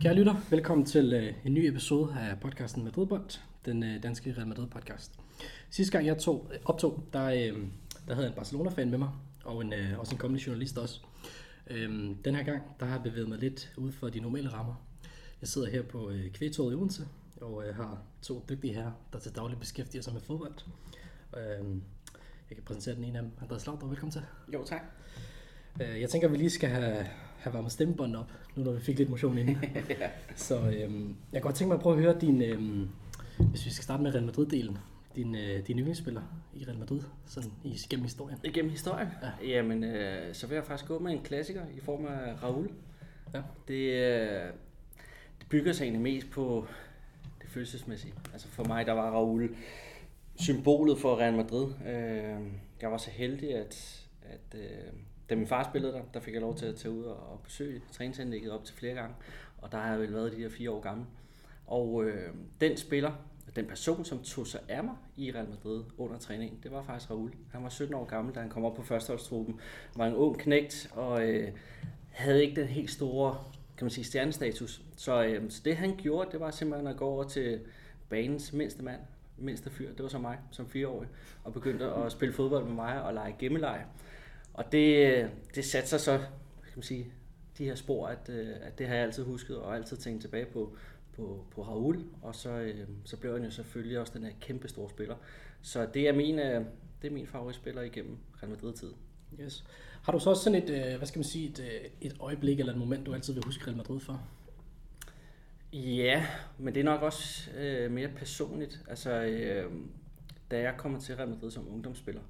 [0.00, 4.46] Kære lytter, velkommen til øh, en ny episode af podcasten Madridbold, den øh, danske Real
[4.46, 5.12] Madrid podcast.
[5.70, 7.58] Sidste gang jeg tog, optog, der, øh,
[8.08, 9.08] der havde en Barcelona-fan med mig,
[9.44, 11.00] og en, øh, også en kommende journalist også.
[11.70, 14.74] Øh, den her gang, der har jeg bevæget mig lidt ud for de normale rammer.
[15.40, 17.08] Jeg sidder her på øh, Kvægtorvet i Odense,
[17.40, 20.54] og øh, har to dygtige herrer, der til daglig beskæftiger sig med fodbold.
[21.36, 21.66] Øh,
[22.50, 23.32] jeg kan præsentere den ene af dem.
[23.42, 24.22] Andreas Laudrup, velkommen til.
[24.52, 24.80] Jo, tak.
[25.80, 27.06] Øh, Jeg tænker, vi lige skal have,
[27.38, 29.56] have varmet stemmebåndet op, nu når vi fik lidt motion inden.
[30.00, 30.10] ja.
[30.36, 32.88] Så øhm, jeg kunne godt tænke mig at prøve at høre din, øhm,
[33.38, 34.78] hvis vi skal starte med Real Madrid-delen,
[35.16, 36.22] din, øh, din yndlingsspiller
[36.54, 38.38] i Real Madrid, sådan i, gennem historien.
[38.44, 39.08] Igennem historien?
[39.22, 39.26] Ja.
[39.26, 39.56] Ja.
[39.56, 42.70] Jamen, øh, så vil jeg faktisk gå med en klassiker i form af Raul.
[43.34, 43.42] Ja.
[43.68, 44.52] Det, øh,
[45.38, 46.66] det bygger sig egentlig mest på
[47.42, 48.14] det følelsesmæssige.
[48.32, 49.56] Altså for mig, der var Raul
[50.34, 51.66] symbolet for Real Madrid.
[51.86, 52.46] Øh,
[52.82, 54.92] jeg var så heldig, at, at øh,
[55.30, 57.40] da min far spillede der, der fik jeg lov til at tage ud og, og
[57.44, 59.14] besøge træningsanlægget op til flere gange.
[59.58, 61.06] Og der har jeg vel været de her fire år gammel.
[61.66, 63.12] Og øh, den spiller,
[63.56, 67.10] den person, som tog sig af mig i Real Madrid under træningen, det var faktisk
[67.10, 67.32] Raul.
[67.52, 69.60] Han var 17 år gammel, da han kom op på førsteholdstruppen.
[69.96, 71.52] Var en ung knægt og øh,
[72.10, 73.38] havde ikke den helt store
[73.76, 74.82] kan man sige, stjernestatus.
[74.96, 77.60] Så, øh, så det han gjorde, det var simpelthen at gå over til
[78.08, 79.00] banens mindste mand,
[79.38, 81.08] mindste fyr, det var så mig som fireårig,
[81.44, 83.86] og begyndte at spille fodbold med mig og lege gemmeleje.
[84.54, 87.12] Og det, øh, det satte sig så, kan man sige,
[87.58, 90.46] de her spor, at, øh, at det har jeg altid husket og altid tænkt tilbage
[90.46, 90.76] på,
[91.16, 94.68] på, på Raul, og så, øh, så blev han jo selvfølgelig også den her kæmpe
[94.68, 95.16] store spiller.
[95.62, 96.64] Så det er min, øh,
[97.02, 98.92] det er min favoritspiller igennem Real Madrid-tid.
[99.40, 99.64] Yes.
[100.02, 102.60] Har du så også sådan et, øh, hvad skal man sige, et, øh, et øjeblik
[102.60, 104.22] eller et moment, du altid vil huske Real Madrid for?
[105.72, 106.26] Ja,
[106.58, 108.84] men det er nok også øh, mere personligt.
[108.88, 109.72] Altså, øh,
[110.50, 112.22] da jeg kommer til Real Madrid som ungdomsspiller,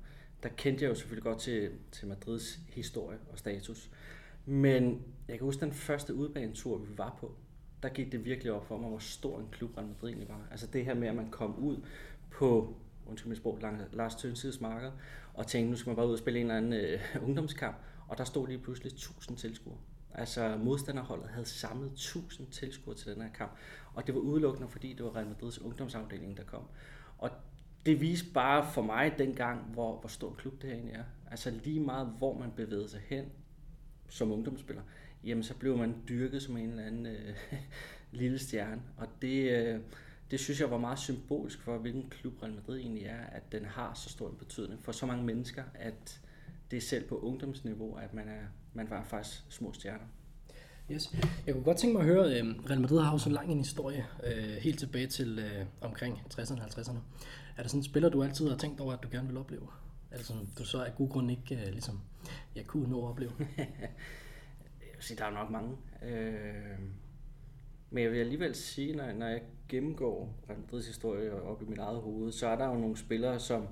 [0.42, 3.90] der kendte jeg jo selvfølgelig godt til, til Madrids historie og status.
[4.46, 7.36] Men jeg kan huske den første udbanetur, vi var på,
[7.84, 10.40] der gik det virkelig op for mig, hvor stor en klub Real Madrid egentlig var.
[10.50, 11.76] Altså det her med, at man kom ud
[12.30, 13.58] på, undskyld mit sprog,
[13.92, 14.90] Lars Tønsides marked,
[15.34, 17.76] og tænkte, nu skal man bare ud og spille en eller anden øh, ungdomskamp,
[18.08, 19.78] og der stod lige pludselig 1000 tilskuere.
[20.14, 23.52] Altså modstanderholdet havde samlet 1000 tilskuere til den her kamp,
[23.94, 26.62] og det var udelukkende, fordi det var Real Madrids ungdomsafdeling, der kom.
[27.18, 27.30] Og
[27.86, 31.04] det viste bare for mig dengang, hvor, hvor stor en klub det her egentlig er.
[31.30, 33.24] Altså lige meget, hvor man bevægede sig hen
[34.08, 34.82] som ungdomsspiller,
[35.26, 37.34] jamen så blev man dyrket som en eller anden øh,
[38.20, 38.82] lille stjerne.
[38.96, 39.80] Og det, øh,
[40.30, 43.64] det synes jeg var meget symbolisk for, hvilken klub Real Madrid egentlig er, at den
[43.64, 46.20] har så stor en betydning for så mange mennesker, at
[46.70, 50.04] det er selv på ungdomsniveau, at man er man var faktisk små stjerner.
[50.90, 51.14] Yes.
[51.46, 53.58] Jeg kunne godt tænke mig at høre, øh, Real Madrid har jo så lang en
[53.58, 56.98] historie, øh, helt tilbage til øh, omkring 60'erne og 50'erne.
[57.56, 59.66] Er der sådan en spiller, du altid har tænkt over, at du gerne vil opleve?
[60.16, 62.00] Sådan, du så af god grund ikke øh, ligesom,
[62.56, 63.32] jeg kunne nå at opleve?
[65.04, 65.76] sige, der er nok mange.
[66.02, 66.78] Øh,
[67.90, 71.78] men jeg vil alligevel sige, når, når jeg gennemgår Real Madrids historie op i mit
[71.78, 73.68] eget hoved, så er der jo nogle spillere, som,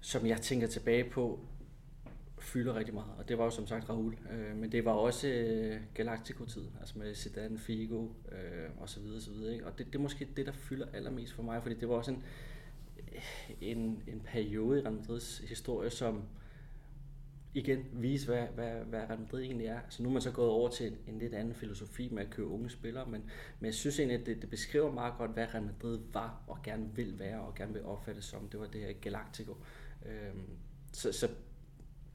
[0.00, 1.40] som jeg tænker tilbage på,
[2.38, 5.28] fylder rigtig meget, og det var jo som sagt Raul, øh, men det var også
[5.28, 9.66] øh, Galactico-tid, altså med Zidane, Figo øh, og så videre, så videre, ikke?
[9.66, 12.10] og det, det er måske det, der fylder allermest for mig, fordi det var også
[12.10, 12.22] en,
[13.60, 16.22] en, en periode i Real Madrids historie, som
[17.56, 19.80] igen viser, hvad, hvad, hvad Real Madrid egentlig er.
[19.88, 22.30] Så nu er man så gået over til en, en lidt anden filosofi med at
[22.30, 23.24] købe unge spillere, men,
[23.60, 26.58] men jeg synes egentlig, at det, det beskriver meget godt, hvad Real Madrid var og
[26.62, 28.48] gerne vil være og gerne vil opfattes som.
[28.48, 29.56] Det var det her Galactico.
[30.06, 30.34] Øh,
[30.92, 31.28] så, så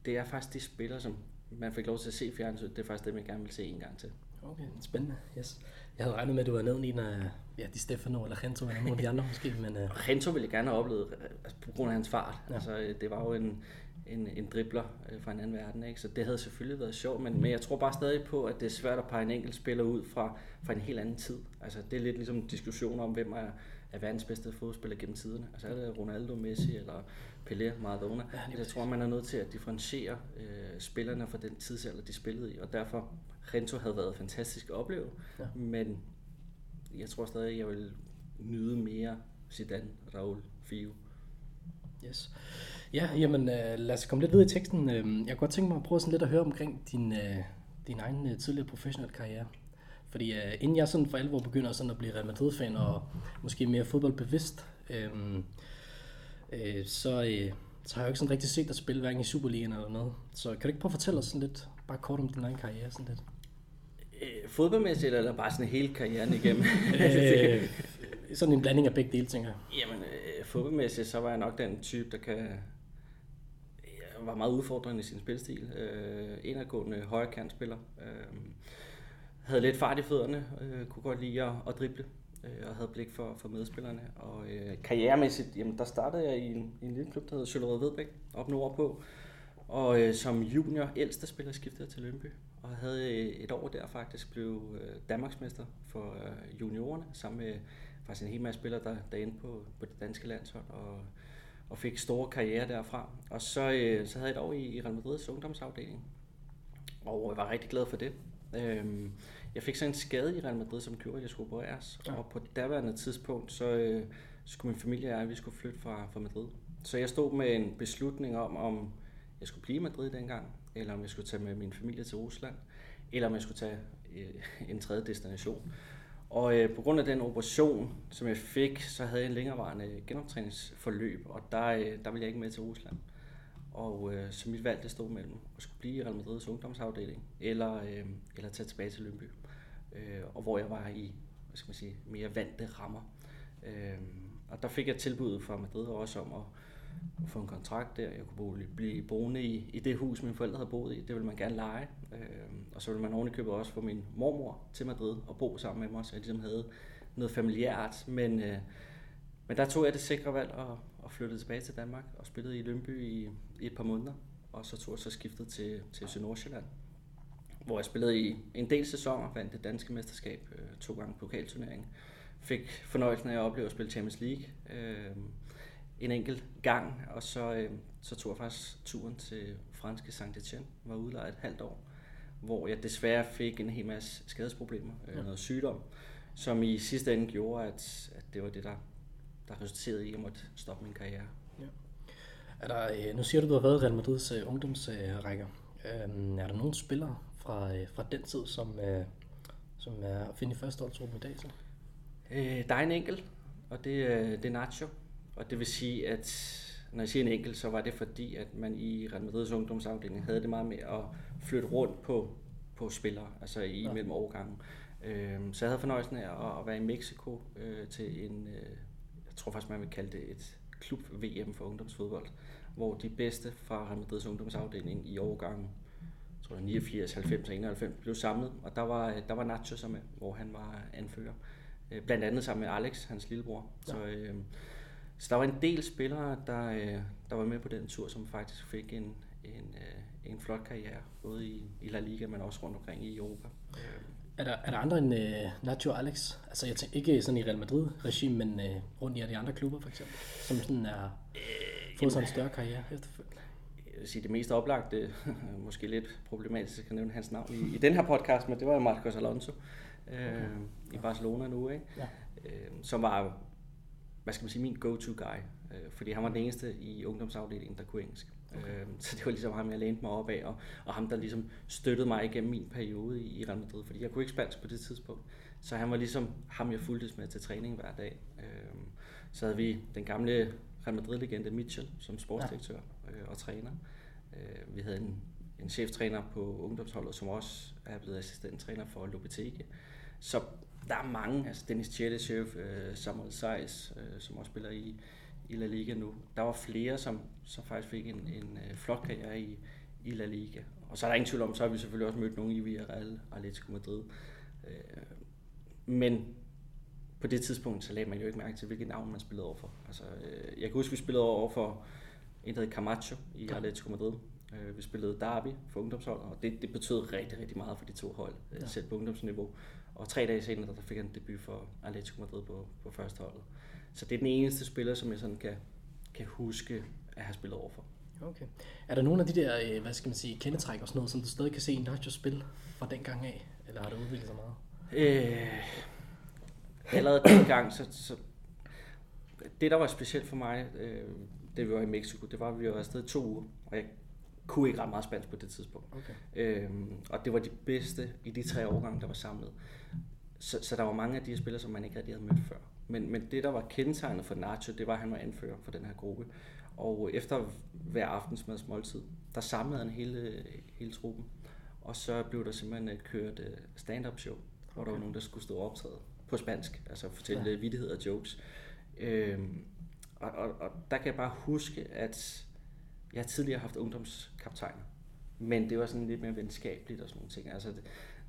[0.04, 1.16] det er faktisk de spillere, som
[1.50, 2.76] man fik lov til at se fjernsynet.
[2.76, 4.10] Det er faktisk dem, jeg gerne vil se en gang til.
[4.42, 5.16] Okay, spændende.
[5.38, 5.60] Yes.
[5.98, 8.68] Jeg havde regnet med, at du havde nævnt en af ja, de Stefano eller Gento
[8.68, 9.54] eller nogle af de andre måske.
[9.60, 9.90] Men, uh...
[10.06, 11.14] Gento ville jeg gerne have oplevet
[11.44, 12.34] altså, på grund af hans fart.
[12.48, 12.54] Ja.
[12.54, 13.64] Altså, det var jo en,
[14.06, 14.82] en, en dribler
[15.20, 16.00] fra en anden verden, ikke?
[16.00, 18.66] så det havde selvfølgelig været sjovt, men, men jeg tror bare stadig på, at det
[18.66, 21.38] er svært at pege en enkelt spiller ud fra, fra en helt anden tid.
[21.60, 23.50] Altså, det er lidt ligesom en diskussion om, hvem er,
[23.92, 25.48] er verdens bedste fodspiller gennem tiderne.
[25.52, 27.02] Altså er det Ronaldo, Messi eller
[27.50, 28.24] Pelé, Maradona?
[28.32, 32.12] Ja, jeg tror, man er nødt til at differentiere øh, spillerne fra den tidsalder, de
[32.12, 33.12] spillede i, og derfor
[33.54, 35.06] Rento havde været fantastisk at opleve,
[35.38, 35.44] ja.
[35.54, 35.98] men
[36.98, 37.92] jeg tror stadig, jeg vil
[38.38, 39.16] nyde mere
[39.50, 40.92] Zidane, Raul, Figo.
[42.04, 42.30] Yes.
[42.92, 44.90] Ja, jamen øh, lad os komme lidt videre i teksten.
[44.90, 47.36] Øh, jeg kunne godt tænke mig at prøve sådan lidt at høre omkring din, øh,
[47.86, 49.46] din egen øh, tidligere professionelle karriere.
[50.10, 53.02] Fordi øh, inden jeg sådan for alvor begynder sådan at blive Real Madrid-fan og
[53.42, 55.10] måske mere fodboldbevidst, øh,
[56.52, 57.52] øh, så, øh,
[57.84, 60.12] så har jeg jo ikke sådan rigtig set dig spille, hverken i Superligaen eller noget.
[60.34, 62.56] Så kan du ikke prøve at fortælle os sådan lidt, bare kort om din egen
[62.56, 63.20] karriere sådan lidt?
[64.22, 66.64] Øh, fodboldmæssigt, eller bare sådan hele karrieren igennem?
[67.00, 67.68] øh,
[68.34, 69.56] sådan en blanding af begge dele, tænker jeg.
[69.80, 72.48] Jamen, øh, fodboldmæssigt, så var jeg nok den type, der kan
[74.26, 75.72] var meget udfordrende i sin spilstil.
[75.78, 77.76] Øh, indadgående højre kantspiller.
[78.00, 78.40] Øh,
[79.42, 82.04] havde lidt fart i fødderne, øh, kunne godt lide at, at drible
[82.44, 84.00] øh, og havde blik for, for medspillerne.
[84.16, 87.46] Og øh, karrieremæssigt, jamen, der startede jeg i en, i en lille klub, der hedder
[87.46, 89.02] Søllerød Vedbæk, op nordpå.
[89.68, 92.26] Og øh, som junior ældste spiller skiftede jeg til Lønby.
[92.62, 97.54] Og havde øh, et år der faktisk blev øh, Danmarksmester for øh, juniorerne, sammen med
[98.04, 100.64] faktisk en hel masse spillere, der, der endte på, på det danske landshold.
[100.68, 101.00] Og,
[101.72, 103.08] og fik store karriere derfra.
[103.30, 106.04] Og så, øh, så havde jeg et år i, Real Madrids ungdomsafdeling.
[107.04, 108.12] Og jeg var rigtig glad for det.
[108.56, 109.10] Øh,
[109.54, 112.00] jeg fik så en skade i Real Madrid, som gjorde, at jeg skulle opereres.
[112.06, 112.14] Ja.
[112.14, 114.04] Og på daværende tidspunkt, så øh,
[114.44, 116.46] skulle min familie og jeg, vi skulle flytte fra, fra Madrid.
[116.84, 118.92] Så jeg stod med en beslutning om, om
[119.40, 122.16] jeg skulle blive i Madrid dengang, eller om jeg skulle tage med min familie til
[122.16, 122.54] Rusland,
[123.12, 123.78] eller om jeg skulle tage
[124.16, 125.72] øh, en tredje destination.
[126.32, 130.02] Og øh, på grund af den operation, som jeg fik, så havde jeg en længerevarende
[130.06, 132.96] genoptræningsforløb, og der, øh, der ville jeg ikke med til Rusland.
[133.72, 137.24] Og øh, så mit valg det stod mellem at skulle blive i Real Madrids ungdomsafdeling,
[137.40, 138.06] eller, øh,
[138.36, 139.24] eller tage tilbage til Lønby.
[139.92, 141.12] Øh, og hvor jeg var i
[141.48, 143.00] hvad skal man sige, mere vante rammer.
[143.66, 143.98] Øh,
[144.48, 146.42] og der fik jeg tilbuddet fra Madrid også om at,
[147.26, 148.10] få en kontrakt der.
[148.10, 151.00] Jeg kunne bo, blive boende i, i det hus, mine forældre havde boet i.
[151.00, 151.88] Det ville man gerne lege.
[152.12, 152.18] Øh,
[152.74, 155.88] og så ville man ovenikøbet også få min mormor til Madrid og bo sammen med
[155.88, 156.64] mig, så jeg ligesom havde
[157.16, 158.04] noget familiært.
[158.08, 158.58] Men, øh,
[159.48, 162.58] men der tog jeg det sikre valg og, og flyttede tilbage til Danmark og spillede
[162.58, 163.28] i Lønby i,
[163.60, 164.12] i et par måneder.
[164.52, 166.16] Og så tog jeg så skiftet til, til FC
[167.66, 171.30] hvor jeg spillede i en del sæsoner, vandt det danske mesterskab øh, to gange på.
[172.40, 175.16] Fik fornøjelsen af at opleve at spille Champions League øh,
[176.04, 177.70] en enkelt gang, og så, øh,
[178.00, 181.78] så tog jeg faktisk turen til franske Saint-Etienne, var udlejet et halvt år,
[182.40, 185.22] hvor jeg desværre fik en hel masse skadesproblemer, øh, ja.
[185.22, 185.82] noget sygdom,
[186.34, 188.76] som i sidste ende gjorde, at, at det var det, der,
[189.48, 191.26] der resulterede i, at jeg måtte stoppe min karriere.
[191.60, 191.64] Ja.
[192.60, 195.46] Er der, øh, nu siger du, du har været i Real Madrids øh, ungdomsrækker.
[195.84, 199.04] Øh, er der nogle spillere fra, øh, fra den tid, som, øh,
[199.78, 201.34] som er at finde i første i dag?
[201.38, 201.48] Så?
[202.30, 203.24] Øh, der er en enkelt,
[203.70, 204.86] og det, øh, det er Nacho.
[205.36, 206.58] Og det vil sige, at
[206.92, 210.24] når jeg siger en enkelt, så var det fordi, at man i Real Madrids ungdomsafdeling
[210.24, 211.00] havde det meget med at
[211.42, 212.36] flytte rundt på,
[212.76, 213.92] på spillere, altså i ja.
[213.92, 214.62] mellem årgangen.
[215.04, 218.70] Øh, så jeg havde fornøjelsen af at, at være i Mexico øh, til en, øh,
[219.26, 222.26] jeg tror faktisk man vil kalde det et klub-VM for ungdomsfodbold,
[222.76, 225.68] hvor de bedste fra Real Madrids ungdomsafdeling i årgangen
[226.42, 230.00] tror jeg, 89, 90 og 91 blev samlet, og der var, der var Nacho med,
[230.18, 231.32] hvor han var anfører.
[231.90, 233.66] Øh, blandt andet sammen med Alex, hans lillebror.
[233.88, 233.92] Ja.
[233.92, 234.34] Så, øh,
[235.22, 236.98] så der var en del spillere, der, øh,
[237.30, 239.14] der var med på den tur, som faktisk fik en,
[239.44, 243.16] en, øh, en flot karriere, både i, i La Liga, men også rundt omkring i
[243.16, 243.48] Europa.
[243.76, 244.02] Øh.
[244.36, 246.36] Er der, er der andre end uh, Nacho Alex?
[246.46, 249.80] Altså jeg tænker ikke sådan i Real Madrid-regime, men uh, rundt i de andre klubber
[249.80, 251.04] for eksempel, som sådan er
[251.34, 251.40] øh,
[251.98, 253.42] fået sådan en større karriere efterfølgende?
[253.86, 255.10] Jeg vil sige, det mest oplagte,
[255.66, 258.78] måske lidt problematisk, at nævne hans navn i, i den her podcast, men det var
[258.78, 259.52] Marcos Alonso
[260.12, 260.46] øh, okay.
[260.92, 261.84] i Barcelona nu, ikke?
[261.96, 262.06] Ja.
[262.44, 263.36] Øh, som var,
[264.24, 265.38] hvad skal man sige, min go-to guy,
[265.70, 268.26] øh, fordi han var den eneste i ungdomsafdelingen, der kunne engelsk.
[268.56, 268.80] Okay.
[268.80, 271.16] Øh, så det var ligesom ham, jeg lænede mig op af, og, og ham, der
[271.16, 274.62] ligesom støttede mig igennem min periode i, i Real Madrid, fordi jeg kunne ikke spansk
[274.62, 275.22] på det tidspunkt.
[275.60, 278.16] Så han var ligesom ham, jeg fulgtes med til træning hver dag.
[278.38, 278.80] Øh,
[279.32, 280.54] så havde vi den gamle
[280.86, 283.12] Real Madrid-legende Mitchell som sportsdirektør ja.
[283.12, 283.70] øh, og træner.
[284.36, 285.22] Øh, vi havde en,
[285.58, 289.62] en cheftræner på ungdomsholdet, som også er blevet assistenttræner for Lopetegi.
[290.20, 290.40] Så
[290.88, 295.00] der er mange, altså Dennis Tjedechev, øh, Samuel Seis, øh, som også spiller i,
[295.48, 296.14] i La Liga nu.
[296.36, 299.58] Der var flere, som, som faktisk fik en, en øh, flot karriere i,
[300.04, 300.60] i La Liga.
[300.88, 302.60] Og så er der ingen tvivl om, så har vi selvfølgelig også mødt nogle i
[302.60, 304.02] Villarreal og Atletico Madrid.
[304.68, 305.02] Øh,
[305.86, 306.34] men
[307.20, 309.56] på det tidspunkt, så lagde man jo ikke mærke til, hvilket navn man spillede over
[309.56, 309.70] for.
[309.86, 311.84] Altså, øh, jeg kan huske, vi spillede over for
[312.44, 314.12] en, der hed Camacho i Atletico Madrid.
[314.52, 317.92] Øh, vi spillede Derby for ungdomsholdet, og det, det betød rigtig, rigtig meget for de
[317.92, 318.66] to hold, øh, ja.
[318.66, 319.50] selv på ungdomsniveau.
[319.94, 323.42] Og tre dage senere, der fik han debut for Atletico Madrid på, på første holdet.
[323.94, 325.54] Så det er den eneste spiller, som jeg sådan kan,
[326.14, 326.84] kan huske
[327.16, 327.84] at have spillet over for.
[328.22, 328.46] Okay.
[328.88, 331.10] Er der nogle af de der, øh, hvad skal man sige, kendetræk og sådan noget,
[331.10, 332.44] som du stadig kan se i Nacho spil
[332.78, 333.46] fra den gang af?
[333.68, 334.54] Eller har det udviklet sig meget?
[334.92, 335.48] Øh,
[336.92, 338.16] allerede dengang, så, så
[339.60, 341.08] det der var specielt for mig, øh,
[341.56, 343.84] det vi var i Mexico, det var, at vi var afsted to uger, og jeg
[344.46, 345.86] kunne ikke ret meget spansk på det tidspunkt.
[345.92, 346.14] Okay.
[346.34, 349.52] Øhm, og det var de bedste i de tre årgange, der var samlet.
[350.42, 352.44] Så, så der var mange af de her spillere, som man ikke rigtig havde mødt
[352.48, 352.56] før.
[352.88, 355.70] Men, men det, der var kendetegnet for Nacho, det var, at han var anfører for
[355.70, 356.26] den her gruppe.
[356.76, 359.02] Og efter hver aftensmads måltid,
[359.34, 361.24] der samlede han hele, hele truppen.
[361.80, 364.36] Og så blev der simpelthen øh, kørt øh, stand-up show,
[364.74, 367.56] hvor der var nogen, der skulle stå og optræde på spansk, altså fortælle ja.
[367.56, 368.42] vittigheder og jokes.
[368.98, 369.64] Øhm,
[370.16, 372.46] og, og, og der kan jeg bare huske, at
[373.14, 374.82] jeg tidligere har haft ungdomskaptajner,
[375.38, 377.50] men det var sådan lidt mere venskabeligt og sådan nogle ting.
[377.50, 377.82] Altså det,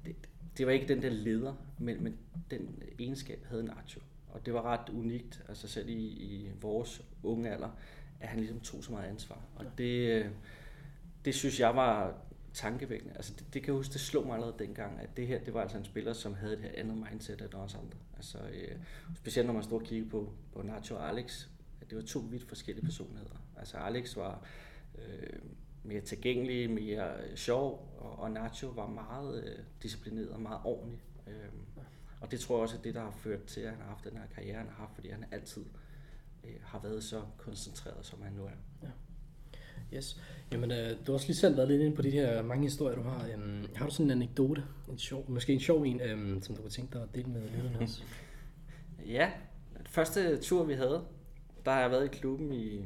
[0.06, 0.16] det,
[0.58, 2.18] det var ikke den der leder, men, men
[2.52, 4.02] den egenskab havde Nacho.
[4.28, 7.70] Og det var ret unikt, altså selv i, i vores unge alder,
[8.20, 9.42] at han ligesom tog så meget ansvar.
[9.56, 10.26] Og det,
[11.26, 12.22] det synes jeg var
[12.54, 13.16] tankevækkende.
[13.16, 15.54] Altså det, det kan jeg huske, det slog mig allerede dengang, at det her, det
[15.54, 17.98] var altså en spiller, som havde det her andet mindset end os andre.
[18.16, 18.78] Altså, øh,
[19.16, 21.48] specielt når man stod og kiggede på, på Nacho og Alex,
[21.82, 23.36] at det var to vidt forskellige personligheder.
[23.58, 24.46] Altså Alex var
[24.98, 25.40] øh,
[25.84, 31.02] mere tilgængelig, mere sjov, og, og Nacho var meget øh, disciplineret og meget ordentlig.
[31.28, 31.34] Øh,
[32.22, 34.04] og det tror jeg også er det, der har ført til, at han har haft
[34.04, 35.66] den her karriere, han har haft, fordi han altid
[36.44, 38.50] øh, har været så koncentreret, som han nu er.
[38.84, 38.88] Ja.
[39.94, 40.22] Yes.
[40.52, 42.96] Jamen, øh, du har også lige selv været lidt inde på de her mange historier,
[42.96, 43.28] du har.
[43.34, 46.62] Øhm, har du sådan en anekdote, en sjov, måske en sjov en, øhm, som du
[46.62, 48.04] kunne tænke dig at dele med lytterne også?
[49.18, 49.32] ja,
[49.86, 51.04] første tur vi havde,
[51.66, 52.86] der har jeg været i klubben i...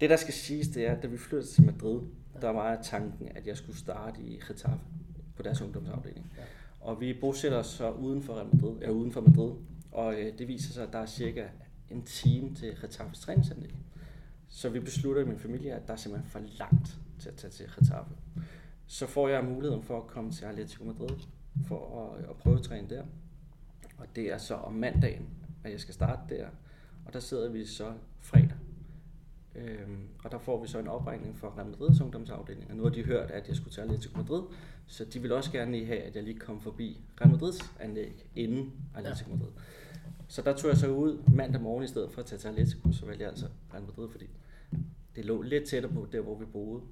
[0.00, 2.00] Det der skal siges, det er, at da vi flyttede til Madrid,
[2.40, 4.80] der var tanken, at jeg skulle starte i Getafe
[5.36, 6.32] på deres ungdomsafdeling.
[6.38, 6.42] Ja.
[6.80, 9.52] Og vi bosætter os så uden for Madrid, ja, uden for Madrid,
[9.92, 11.46] og øh, det viser sig, at der er cirka
[11.90, 13.74] en time til Getafes træningsanlæg.
[14.48, 17.50] Så vi beslutter i min familie, at der er simpelthen for langt til at tage
[17.50, 18.10] til Getafe.
[18.86, 21.16] Så får jeg muligheden for at komme til Atletico Madrid
[21.66, 23.02] for at, at prøve at træne der.
[23.98, 25.28] Og det er så om mandagen,
[25.64, 26.46] at jeg skal starte der.
[27.06, 28.59] Og der sidder vi så fredag.
[29.54, 32.70] Øhm, og der får vi så en opregning fra Real Madrids ungdomsafdeling.
[32.70, 34.42] Og nu har de hørt, at jeg skulle til Atletico Madrid,
[34.86, 38.26] så de vil også gerne lige have, at jeg lige kom forbi Real Madrids anlæg
[38.36, 39.52] inden Atletico Madrid.
[40.28, 42.92] Så der tog jeg så ud mandag morgen i stedet for at tage til Atletico,
[42.92, 44.26] så valgte jeg altså Real Madrid, fordi
[45.16, 46.82] det lå lidt tættere på der, hvor vi boede.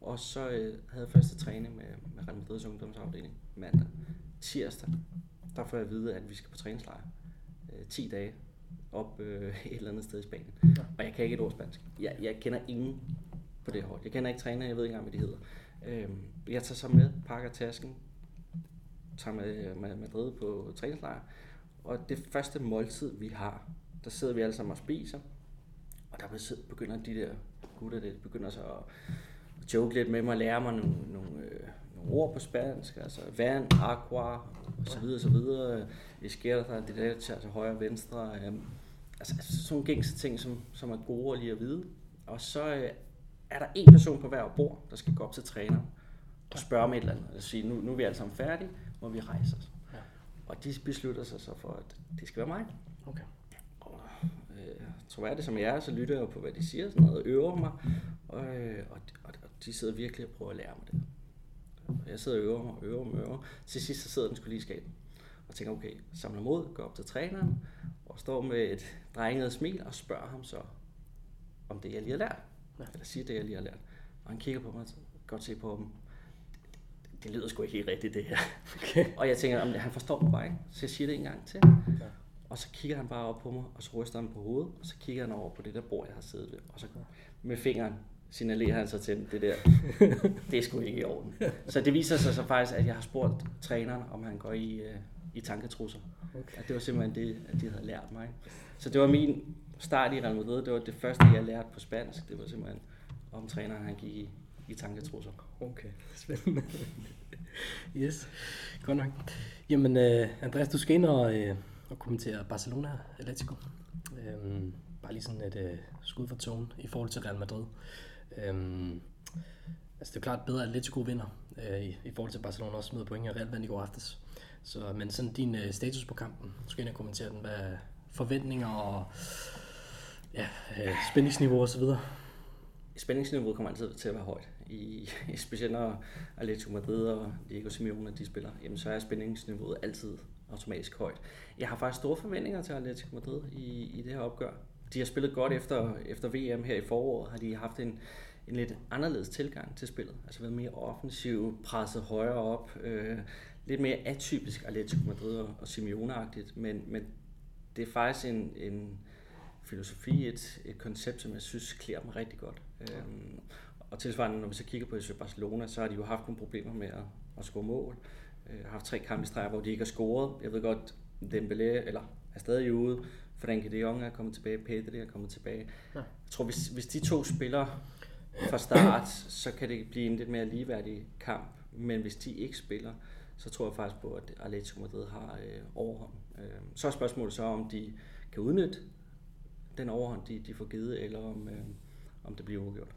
[0.00, 3.86] Og så øh, havde jeg første træning med, med Real Madrids ungdomsafdeling mandag.
[4.40, 4.88] Tirsdag,
[5.56, 7.00] der får jeg at vide, at vi skal på træningslejr.
[7.72, 8.32] Øh, 10 dage
[8.92, 10.54] op øh, et eller andet sted i Spanien.
[10.64, 10.82] Ja.
[10.98, 11.80] Og jeg kan ikke et ord spansk.
[12.00, 13.00] Jeg, jeg kender ingen
[13.64, 14.00] på det hold.
[14.04, 15.38] Jeg kender ikke træner, jeg ved ikke engang, hvad de hedder.
[15.86, 16.08] Øh,
[16.48, 17.94] jeg tager så med, pakker tasken,
[19.18, 21.20] tager med, med Madrid på træningslejr,
[21.84, 23.68] og det første måltid, vi har,
[24.04, 25.18] der sidder vi alle sammen og spiser,
[26.10, 27.28] og der begynder de der
[27.78, 32.12] gutter, det begynder så at joke lidt med mig, lære mig nogle, nogle, øh, nogle
[32.12, 34.36] ord på spansk, altså vand, aqua,
[34.78, 35.86] og så videre, så videre.
[36.20, 38.30] Izquierda, det der til altså højre og venstre.
[38.46, 38.52] Øh,
[39.22, 41.84] altså, altså sådan nogle gængse ting, som, som er gode lige at vide.
[42.26, 42.90] Og så øh,
[43.50, 45.86] er der en person på hver bord, der skal gå op til træneren
[46.50, 47.26] og spørge om et eller andet.
[47.34, 49.70] Altså sige, nu, nu er vi alle sammen færdige, må vi rejse os.
[49.92, 49.98] Ja.
[50.46, 52.66] Og de beslutter sig så for, at det skal være mig.
[53.06, 53.22] Okay.
[53.80, 54.00] Og
[54.50, 57.24] øh, troværdigt som jeg er, så lytter jeg på, hvad de siger, sådan noget, og
[57.26, 57.70] øver mig.
[58.28, 61.02] Og, øh, og, og, og de sidder virkelig og prøver at lære mig det.
[62.06, 64.58] Jeg sidder og øver mig, øver mig, øver Til sidst så sidder den skulle lige
[64.58, 64.90] i skabet.
[65.48, 67.60] Og tænker, okay, samler mod, går op til træneren,
[68.06, 70.56] og står med et drenget smil og spørger ham så,
[71.68, 72.42] om det jeg lige har lært.
[72.78, 72.84] Ja.
[72.92, 73.78] Eller siger det jeg lige har lært.
[74.24, 74.86] Og han kigger på mig og
[75.26, 75.92] godt se på ham.
[76.62, 78.36] Det, det lyder sgu ikke helt rigtigt det her.
[78.76, 79.06] Okay.
[79.16, 81.46] og jeg tænker, om han forstår mig bare ikke, så jeg siger det en gang
[81.46, 81.60] til.
[82.00, 82.06] Ja.
[82.48, 84.86] Og så kigger han bare op på mig, og så ryster han på hovedet, og
[84.86, 86.58] så kigger han over på det der bord, jeg har siddet ved.
[86.68, 86.86] Og så
[87.42, 87.94] med fingeren
[88.30, 89.54] signalerer han så til det der.
[90.50, 91.34] det er sgu ikke i orden.
[91.68, 94.80] Så det viser sig så faktisk, at jeg har spurgt træneren, om han går i,
[94.80, 94.96] uh,
[95.34, 95.98] i tanketrusser.
[96.34, 96.58] Okay.
[96.58, 98.28] At det var simpelthen det, at de havde lært mig.
[98.78, 100.64] Så det var min start i Real Madrid.
[100.64, 102.28] Det var det første, jeg lærte på spansk.
[102.28, 102.80] Det var simpelthen,
[103.32, 104.28] om træneren han gik i,
[104.68, 105.30] i tanketrusser.
[105.60, 106.62] Okay, spændende.
[107.96, 108.28] yes,
[108.82, 109.08] godt nok.
[109.70, 111.56] Jamen, uh, Andreas, du skal ind og, uh,
[111.90, 113.54] og kommentere Barcelona Atletico.
[114.44, 117.64] Um, bare lige sådan et uh, skud for togen i forhold til Real Madrid.
[118.36, 119.00] Øhm,
[120.00, 122.96] altså det er klart bedre, at Atletico vinder øh, i, i forhold til Barcelona også
[122.96, 124.21] med point og Real vandt i går aftes.
[124.64, 127.76] Så, men sådan din øh, status på kampen, du skal ind og kommentere den, hvad
[128.10, 129.04] forventninger og
[130.34, 130.46] ja,
[130.84, 132.00] øh, spændingsniveau og så videre.
[132.96, 134.48] Spændingsniveauet kommer altid til at være højt.
[134.66, 136.04] I, specielt når
[136.36, 140.18] Atletico Madrid og Diego Simeone de spiller, jamen så er spændingsniveauet altid
[140.50, 141.20] automatisk højt.
[141.58, 144.52] Jeg har faktisk store forventninger til Atletico Madrid i, i det her opgør
[144.94, 147.98] de har spillet godt efter, efter VM her i foråret, har de haft en,
[148.48, 150.14] en lidt anderledes tilgang til spillet.
[150.24, 153.18] Altså været mere offensiv, presset højere op, øh,
[153.66, 157.02] lidt mere atypisk Atletico Madrid og, Simeone-agtigt, men, men
[157.76, 158.98] det er faktisk en, en
[159.62, 162.62] filosofi, et, et koncept, som jeg synes klæder dem rigtig godt.
[162.80, 163.40] Øhm,
[163.90, 166.38] og tilsvarende, når vi så kigger på FC Barcelona, så har de jo haft nogle
[166.38, 167.04] problemer med at,
[167.38, 167.96] at score mål.
[168.50, 170.42] Øh, har haft tre kampe i streg, hvor de ikke har scoret.
[170.42, 172.02] Jeg ved godt, Dembélé, eller
[172.34, 173.04] er stadig ude,
[173.38, 175.68] Frenkie de Jong er kommet tilbage, Pedri er kommet tilbage.
[175.94, 175.98] Ja.
[175.98, 177.82] Jeg tror, hvis, hvis de to spiller
[178.50, 181.48] fra start, så kan det blive en lidt mere ligeværdig kamp.
[181.72, 182.92] Men hvis de ikke spiller,
[183.42, 186.12] så tror jeg faktisk på, at Atletico Madrid har øh, overhånd.
[186.38, 187.92] Øh, så er spørgsmålet så, om de
[188.32, 188.78] kan udnytte
[189.78, 191.64] den overhånd, de, de får givet, eller om, øh,
[192.24, 192.94] om det bliver uafgjort.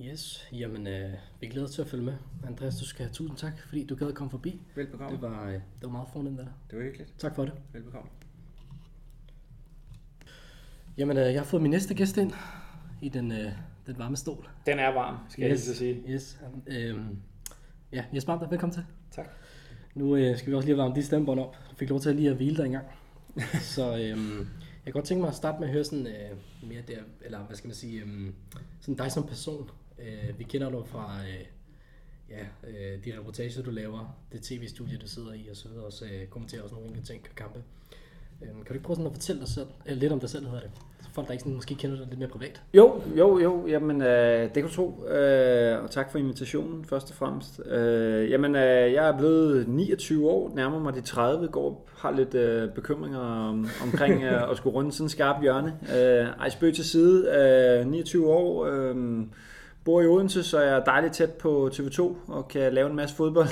[0.00, 2.14] Yes, jamen øh, vi glæder os til at følge med.
[2.46, 4.60] Andreas, du skal have tusind tak, fordi du gad at komme forbi.
[4.74, 5.16] Velbekomme.
[5.16, 6.54] Det var, øh, det var meget fornemt af dig.
[6.70, 7.14] Det var hyggeligt.
[7.18, 7.52] Tak for det.
[7.72, 8.10] Velbekomme.
[10.98, 12.32] Jamen, øh, jeg har fået min næste gæst ind
[13.02, 13.52] i den, øh,
[13.86, 14.48] den varme stol.
[14.66, 15.68] Den er varm, skal yes.
[15.80, 16.14] jeg lige sige.
[16.14, 16.40] Yes.
[16.66, 17.00] Øh,
[17.92, 18.84] ja, Jesper velkommen til.
[19.10, 19.26] Tak.
[19.94, 21.56] Nu øh, skal vi også lige varme de stemmebånd op.
[21.70, 22.86] Du fik lov til at lige at hvile dig en gang.
[23.74, 24.36] Så øh,
[24.84, 26.36] jeg kan godt tænke mig at starte med at høre sådan øh,
[26.68, 28.32] mere der, eller hvad skal man sige, øh,
[28.80, 29.70] sådan dig som person.
[29.98, 31.44] Øh, vi kender dig fra øh,
[32.30, 36.04] ja, øh, de reportager, du laver, det tv-studie, du sidder i, og så videre, også
[36.04, 37.62] øh, kommenterer også nogle enkelte ting og kampe.
[38.42, 40.46] Øh, kan du ikke prøve sådan at fortælle dig selv, eller lidt om dig selv,
[40.46, 40.70] hedder det?
[41.02, 42.62] Så folk, der ikke sådan, måske kender dig lidt mere privat.
[42.74, 47.10] Jo, jo, jo, jamen øh, det kan du tro, øh, og tak for invitationen først
[47.10, 47.60] og fremmest.
[47.66, 52.34] Øh, jamen øh, jeg er blevet 29 år, nærmer mig de 30, går har lidt
[52.34, 55.74] øh, bekymringer om, omkring øh, at skulle runde sådan en skarp hjørne.
[55.96, 57.28] Øh, ej, spøg til side,
[57.82, 58.96] øh, 29 år, øh,
[59.84, 63.16] bor i Odense, så jeg er dejligt tæt på TV2 og kan lave en masse
[63.16, 63.48] fodbold.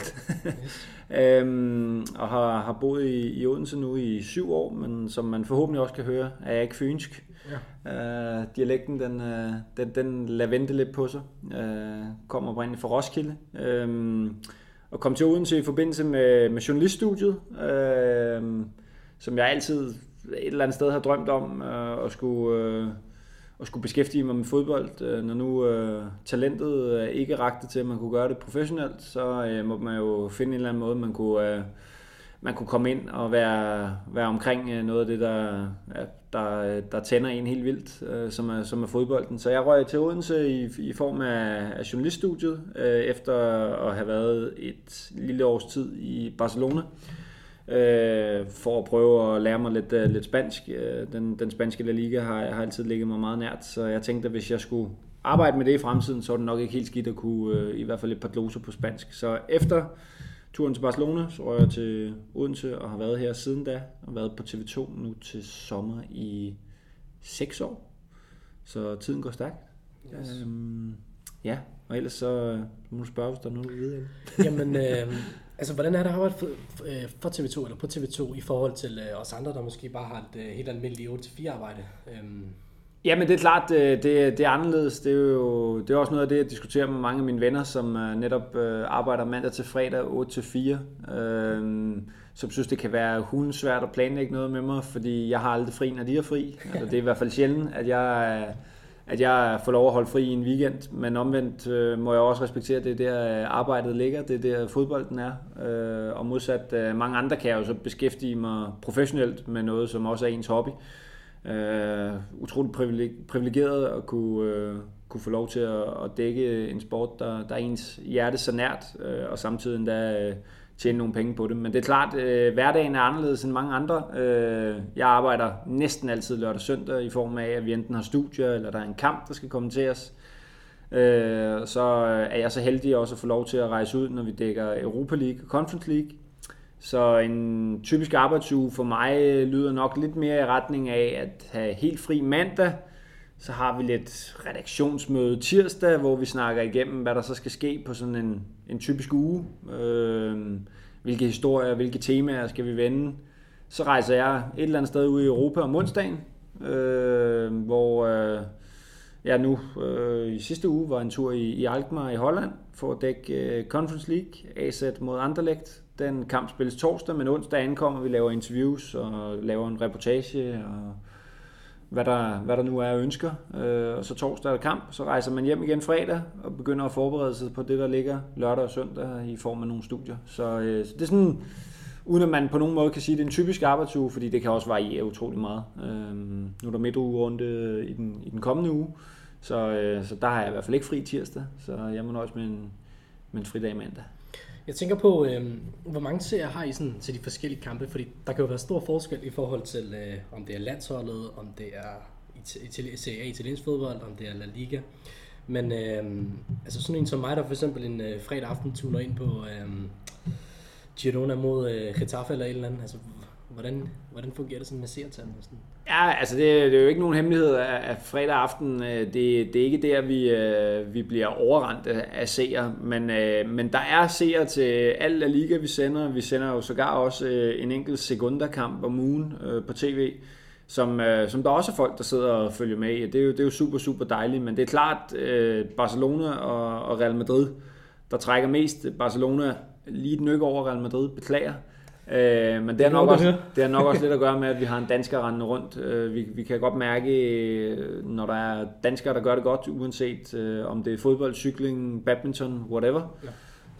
[0.46, 0.88] Yes.
[1.10, 5.44] øhm, og har, har boet i, i Odense nu i syv år, men som man
[5.44, 7.26] forhåbentlig også kan høre, er jeg ikke fynsk.
[7.84, 8.40] Ja.
[8.40, 11.20] Øh, dialekten, den, øh, den, den lader vente lidt på sig.
[11.52, 13.36] Øh, kommer oprindeligt fra Roskilde.
[13.58, 14.26] Øh,
[14.90, 18.42] og kom til Odense i forbindelse med, med journaliststudiet, øh,
[19.18, 22.58] som jeg altid et eller andet sted har drømt om øh, at skulle...
[22.58, 22.88] Øh,
[23.60, 25.02] at skulle beskæftige mig med fodbold.
[25.02, 29.02] Øh, når nu øh, talentet øh, ikke rakte til, at man kunne gøre det professionelt,
[29.02, 31.62] så øh, må man jo finde en eller anden måde, man kunne, øh,
[32.40, 36.80] man kunne komme ind og være, være omkring øh, noget af det, der, ja, der,
[36.80, 39.38] der tænder en helt vildt, øh, som, er, som er fodbolden.
[39.38, 43.34] Så jeg røg til Odense i, i form af, af journaliststudiet, øh, efter
[43.88, 47.25] at have været et lille års tid i Barcelona øh,
[48.48, 50.62] for at prøve at lære mig lidt, uh, lidt spansk.
[50.68, 54.02] Øh, den, den spanske La Liga har, har altid ligget mig meget nært, så jeg
[54.02, 54.90] tænkte, at hvis jeg skulle
[55.24, 57.80] arbejde med det i fremtiden, så var det nok ikke helt skidt at kunne uh,
[57.80, 59.12] i hvert fald et par gloser på spansk.
[59.12, 59.84] Så efter
[60.52, 64.14] turen til Barcelona, så røg jeg til Odense og har været her siden da, og
[64.14, 66.54] været på TV2 nu til sommer i
[67.20, 67.92] 6 år.
[68.64, 69.56] Så tiden går stærkt.
[70.20, 70.40] Yes.
[70.42, 70.94] Øhm,
[71.44, 74.08] ja, og ellers så må du spørge, hvis der er noget, du vide.
[74.44, 75.12] Jamen, øh,
[75.58, 76.46] Altså, hvordan er det at arbejde for,
[76.84, 80.04] øh, for TV2 eller på TV2 i forhold til øh, os andre, der måske bare
[80.04, 81.78] har et øh, helt almindeligt 8-4 arbejde?
[82.06, 82.44] Øhm.
[83.04, 84.02] Ja, men det er klart, øh, det,
[84.38, 85.00] det, er anderledes.
[85.00, 87.40] Det er jo det er også noget af det, jeg diskuterer med mange af mine
[87.40, 91.14] venner, som øh, netop uh, arbejder mandag til fredag 8-4.
[91.14, 91.96] øh,
[92.34, 95.74] som synes, det kan være hundesvært at planlægge noget med mig, fordi jeg har aldrig
[95.74, 96.58] fri, når de er fri.
[96.72, 98.54] Altså, det er i hvert fald sjældent, at jeg
[99.06, 102.22] at jeg får lov at holde fri i en weekend, men omvendt øh, må jeg
[102.22, 105.32] også respektere, at det er der øh, arbejdet ligger, det er der fodbolden er.
[105.66, 109.90] Øh, og modsat øh, mange andre kan jeg jo så beskæftige mig professionelt med noget,
[109.90, 110.70] som også er ens hobby.
[111.44, 112.76] Øh, utroligt
[113.28, 114.76] privilegeret at kunne, øh,
[115.08, 118.52] kunne få lov til at, at dække en sport, der, der er ens hjerte så
[118.52, 120.28] nært, øh, og samtidig endda...
[120.28, 120.34] Øh,
[120.78, 121.56] tjene nogle penge på det.
[121.56, 124.02] Men det er klart, øh, hverdagen er anderledes end mange andre.
[124.16, 128.02] Øh, jeg arbejder næsten altid lørdag og søndag i form af, at vi enten har
[128.02, 130.14] studier, eller der er en kamp, der skal kommenteres.
[130.92, 134.08] Øh, så øh, er jeg så heldig også at få lov til at rejse ud,
[134.08, 136.10] når vi dækker Europa League og Conference League.
[136.78, 141.50] Så en typisk arbejdsuge for mig øh, lyder nok lidt mere i retning af at
[141.52, 142.72] have helt fri mandag,
[143.38, 147.82] så har vi lidt redaktionsmøde tirsdag, hvor vi snakker igennem, hvad der så skal ske
[147.86, 149.44] på sådan en, en typisk uge.
[149.72, 150.60] Øh,
[151.02, 153.12] hvilke historier, hvilke temaer skal vi vende.
[153.68, 156.20] Så rejser jeg et eller andet sted ud i Europa om onsdagen,
[156.66, 158.40] øh, hvor øh,
[159.24, 162.92] jeg nu øh, i sidste uge var en tur i, i Alkmaar i Holland for
[162.92, 165.82] at dække øh, Conference League, AZ mod Anderlecht.
[165.98, 170.94] Den kamp spilles torsdag, men onsdag ankommer vi laver interviews og laver en reportage og
[171.88, 173.30] hvad der, hvad der nu er ønsker.
[173.54, 176.84] Øh, og så torsdag er der kamp, så rejser man hjem igen fredag og begynder
[176.84, 180.16] at forberede sig på det, der ligger lørdag og søndag i form af nogle studier.
[180.26, 181.42] Så, øh, så det er sådan,
[182.04, 184.28] uden at man på nogen måde kan sige, at det er en typisk arbejdsuge, fordi
[184.28, 185.64] det kan også variere utrolig meget.
[185.84, 186.16] Øh,
[186.62, 188.88] nu er der midtugerunde i den, i den kommende uge,
[189.40, 192.12] så, øh, så der har jeg i hvert fald ikke fri tirsdag, så jeg må
[192.12, 192.70] nøjes med en,
[193.32, 194.04] med en fridag mandag.
[194.66, 197.88] Jeg tænker på, øh, hvor mange serier har I sådan, til de forskellige kampe?
[197.88, 201.30] Fordi der kan jo være stor forskel i forhold til, øh, om det er landsholdet,
[201.36, 202.10] om det er
[202.96, 204.80] Serie A, italiensk fodbold, om det er La Liga.
[205.46, 206.24] Men øh,
[206.64, 209.24] altså sådan en som mig, der for eksempel en øh, fredag aften tuner ind på
[209.24, 209.70] øh,
[210.96, 212.80] Girona mod øh, Getafe eller et eller andet.
[212.80, 212.96] Altså,
[213.48, 215.34] Hvordan, hvordan fungerer det sådan med seertallene?
[215.40, 215.58] Sådan?
[215.86, 219.56] Ja, altså det, det er jo ikke nogen hemmelighed, at fredag aften, øh, det, det
[219.56, 224.06] er ikke der, vi, øh, vi bliver overrendt af seere, men, øh, men der er
[224.06, 224.62] seere til
[225.00, 226.08] al af Liga, vi sender.
[226.08, 227.26] Vi sender jo sågar også
[227.58, 229.32] en enkelt sekunderkamp om ugen
[229.66, 230.12] på tv,
[230.66, 233.06] som, som der også er folk, der sidder og følger med i.
[233.06, 235.14] Det er jo, det er jo super, super dejligt, men det er klart
[235.76, 237.48] Barcelona og, og Real Madrid,
[238.10, 238.86] der trækker mest.
[238.98, 239.54] Barcelona
[239.86, 241.52] lige et nykke over Real Madrid, beklager.
[242.12, 244.60] Øh, men det er, nok også, det er nok også lidt at gøre med, at
[244.60, 245.78] vi har en dansker rendende rundt.
[245.78, 249.68] Øh, vi, vi kan godt mærke, øh, når der er danskere, der gør det godt,
[249.68, 253.16] uanset øh, om det er fodbold, cykling, badminton, whatever.
[253.24, 253.28] Ja.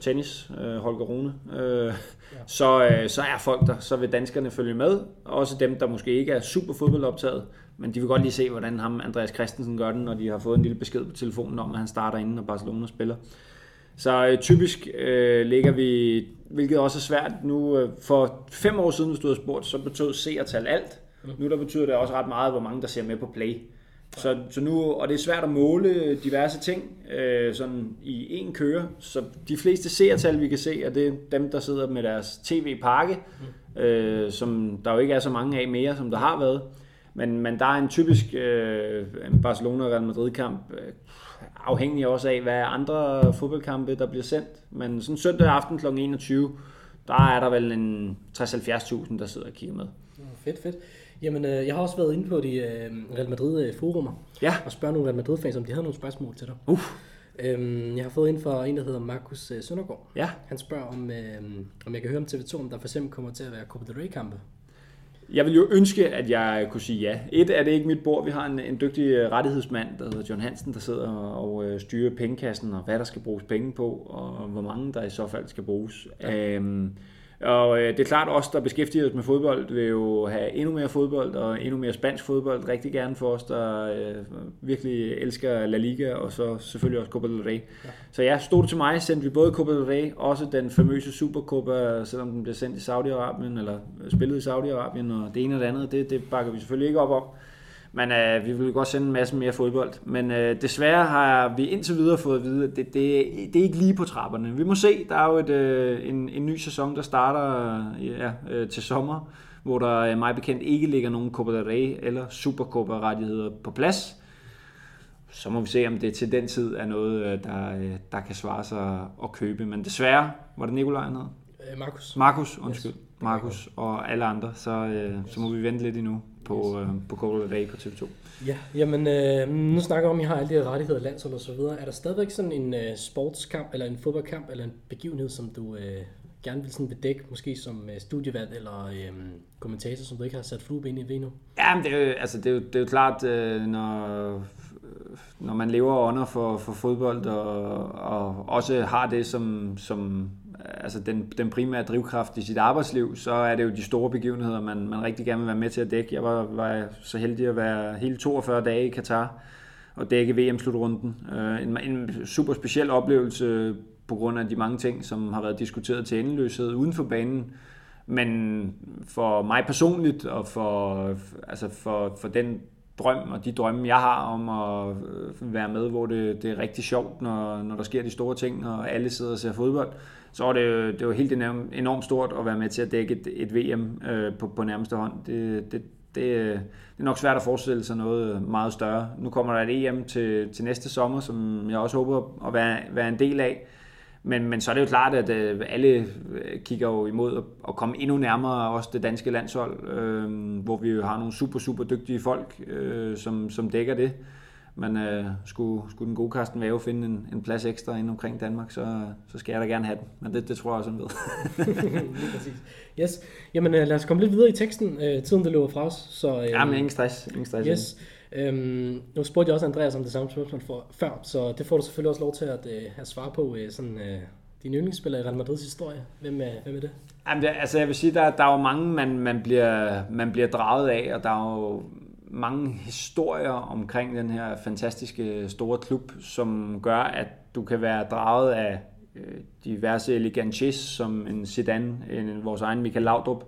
[0.00, 1.34] Tennis, øh, Holger Rune.
[1.56, 1.92] Øh, ja.
[2.46, 5.00] så, øh, så er folk der, så vil danskerne følge med.
[5.24, 7.44] Også dem, der måske ikke er super fodboldoptaget,
[7.76, 10.38] men de vil godt lige se, hvordan ham Andreas Christensen gør det, når de har
[10.38, 13.16] fået en lille besked på telefonen om, at han starter inden, når Barcelona spiller.
[13.96, 18.90] Så øh, typisk øh, ligger vi, hvilket også er svært nu, øh, for fem år
[18.90, 21.00] siden, hvis du havde spurgt, så betød seertal alt.
[21.24, 21.30] Mm.
[21.38, 23.56] Nu der betyder det også ret meget, hvor mange der ser med på play.
[24.16, 26.82] Så, så nu, og det er svært at måle diverse ting
[27.12, 28.88] øh, sådan i en køre.
[28.98, 33.18] Så de fleste seertal, vi kan se, er det dem, der sidder med deres tv-pakke,
[33.76, 33.82] mm.
[33.82, 36.62] øh, som der jo ikke er så mange af mere, som der har været.
[37.14, 39.06] Men, men der er en typisk øh,
[39.44, 40.92] Barcelona-Real Madrid-kamp, øh,
[41.66, 44.48] afhængig også af, hvad andre fodboldkampe, der bliver sendt.
[44.70, 45.86] Men sådan søndag aften kl.
[45.86, 46.52] 21,
[47.08, 49.86] der er der vel en 60-70.000, der sidder og kigger med.
[50.36, 50.76] Fedt, fedt.
[51.22, 54.54] Jamen, øh, jeg har også været inde på de øh, Real Madrid-forumer ja.
[54.64, 56.54] og spørge nogle Real Madrid-fans, om de havde nogle spørgsmål til dig.
[56.66, 56.80] Uh.
[57.38, 60.10] Øhm, jeg har fået ind fra en, der hedder Markus øh, Søndergaard.
[60.16, 60.30] Ja.
[60.46, 61.42] Han spørger, om, øh,
[61.86, 63.84] om jeg kan høre om TV2, om der for eksempel kommer til at være Copa
[63.92, 64.36] del Rey-kampe.
[65.32, 67.20] Jeg vil jo ønske, at jeg kunne sige ja.
[67.32, 68.24] Et er det ikke mit bord.
[68.24, 71.80] Vi har en, en dygtig øh, rettighedsmand, der hedder John Hansen, der sidder og øh,
[71.80, 75.26] styrer pengekassen, og hvad der skal bruges penge på, og hvor mange der i så
[75.26, 76.08] fald skal bruges.
[76.20, 76.54] Ja.
[76.54, 76.92] Øhm,
[77.40, 80.74] og øh, det er klart, os, der beskæftiger os med fodbold, vil jo have endnu
[80.74, 82.68] mere fodbold og endnu mere spansk fodbold.
[82.68, 84.14] Rigtig gerne for os, der øh,
[84.60, 87.60] virkelig elsker La Liga og så selvfølgelig også Copa del Rey.
[87.84, 87.90] Ja.
[88.12, 91.12] Så ja, stod det til mig, sendte vi både Copa del Rey, også den famøse
[91.12, 95.60] Supercopa, selvom den bliver sendt i Saudi-Arabien, eller spillet i Saudi-Arabien, og det ene og
[95.60, 97.22] det andet, det, det bakker vi selvfølgelig ikke op om.
[97.96, 99.92] Men øh, vi vil godt sende en masse mere fodbold.
[100.04, 102.94] Men øh, desværre har vi indtil videre fået at vide, at det, det,
[103.52, 104.56] det er ikke lige på trapperne.
[104.56, 108.32] Vi må se, der er jo et, øh, en, en ny sæson, der starter ja,
[108.50, 109.30] øh, til sommer,
[109.62, 114.16] hvor der øh, mig bekendt ikke ligger nogen Copa del Rey eller Supercopa-rettigheder på plads.
[115.30, 118.20] Så må vi se, om det til den tid er noget, øh, der, øh, der
[118.20, 119.66] kan svare sig at købe.
[119.66, 121.76] Men desværre, var det Nikolaj, han hed?
[121.78, 122.16] Markus.
[122.16, 122.92] Markus, undskyld.
[122.92, 123.05] Yes.
[123.20, 127.16] Markus og alle andre, så, øh, så må vi vente lidt endnu på, øh, på
[127.16, 128.08] Cold Day på TV2.
[128.46, 131.40] Ja, jamen øh, nu snakker om, at I har alle de her rettigheder, landshold og
[131.40, 131.80] så videre.
[131.80, 135.76] Er der stadigvæk sådan en øh, sportskamp, eller en fodboldkamp, eller en begivenhed, som du
[135.76, 136.02] øh,
[136.42, 139.12] gerne vil sådan bedække, måske som øh, studievalg eller øh,
[139.58, 141.32] kommentator, som du ikke har sat flueben i endnu?
[141.58, 144.42] Ja, men det er jo, altså, det er jo, det er jo klart, øh, når,
[145.40, 150.74] når man lever under for, for fodbold, og, og også har det som, som Øh,
[150.80, 154.60] altså den, den primære drivkraft i sit arbejdsliv, så er det jo de store begivenheder,
[154.60, 156.14] man, man rigtig gerne vil være med til at dække.
[156.14, 159.34] Jeg var, var så heldig at være hele 42 dage i Katar
[159.94, 161.16] og dække VM-slutrunden.
[161.32, 163.74] Øh, en, en super speciel oplevelse
[164.06, 167.52] på grund af de mange ting, som har været diskuteret til endeløshed uden for banen.
[168.06, 168.74] Men
[169.08, 171.06] for mig personligt og for,
[171.48, 172.60] altså for, for den
[172.98, 176.58] drøm og de drømme, jeg har om at øh, være med, hvor det, det er
[176.58, 179.88] rigtig sjovt, når, når der sker de store ting, og alle sidder og ser fodbold,
[180.32, 181.32] så var det jo, det var helt
[181.72, 184.96] enormt stort at være med til at dække et, et VM øh, på, på nærmeste
[184.96, 185.12] hånd.
[185.26, 185.82] Det, det,
[186.14, 186.60] det,
[186.96, 189.08] det er nok svært at forestille sig noget meget større.
[189.18, 192.78] Nu kommer der et EM til, til næste sommer, som jeg også håber at være,
[192.90, 193.66] være en del af.
[194.22, 197.42] Men, men så er det jo klart, at øh, alle øh, kigger jo imod at,
[197.68, 201.58] at komme endnu nærmere også det danske landshold, øh, hvor vi jo har nogle super,
[201.58, 204.12] super dygtige folk, øh, som, som dækker det.
[204.78, 208.40] Men øh, skulle, skulle den gode Carsten Vave finde en, en plads ekstra ind omkring
[208.40, 210.06] Danmark, så, så skal jeg da gerne have den.
[210.20, 211.06] Men det, det tror jeg også, han ved.
[212.20, 212.62] Lige præcis.
[213.00, 213.20] Yes.
[213.54, 215.02] Jamen øh, lad os komme lidt videre i teksten.
[215.02, 215.94] Øh, tiden der løber fra os.
[215.94, 217.26] Så, øh, ja, men ingen stress.
[217.26, 217.96] Ingen stress yes.
[218.32, 221.76] Øhm, nu spurgte jeg også Andreas om det samme spørgsmål for, før, så det får
[221.76, 223.56] du selvfølgelig også lov til at, øh, at svare på.
[223.56, 224.18] Øh, sådan, øh,
[224.62, 225.98] din yndlingsspiller i Real Madrids historie.
[226.20, 226.90] Hvem er, hvem er det?
[227.28, 230.32] Jamen, det, altså jeg vil sige, der, der er jo mange, man, man, bliver, man
[230.32, 231.82] bliver draget af, og der er jo
[232.30, 238.52] mange historier omkring den her fantastiske store klub, som gør, at du kan være draget
[238.52, 238.80] af
[239.16, 243.44] øh, diverse eleganches, som en sedan, en, vores egen Michael Laudrup.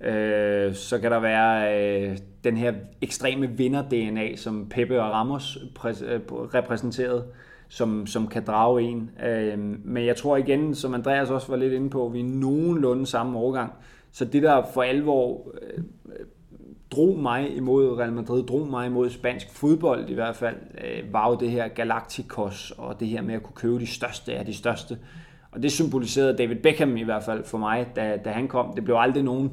[0.00, 6.20] Øh, så kan der være øh, den her ekstreme vinder-DNA, som Pepe og Ramos øh,
[6.30, 7.24] repræsenterede,
[7.68, 9.10] som, som kan drage en.
[9.26, 13.06] Øh, men jeg tror igen, som Andreas også var lidt inde på, vi er nogenlunde
[13.06, 13.72] samme årgang.
[14.12, 15.52] Så det, der for alvor
[16.94, 21.30] drog mig imod Real Madrid, drog mig imod spansk fodbold i hvert fald, øh, var
[21.30, 24.54] jo det her Galacticos og det her med at kunne købe de største af de
[24.54, 24.98] største.
[25.52, 28.74] Og det symboliserede David Beckham i hvert fald for mig, da, da han kom.
[28.74, 29.50] Det blev aldrig nogen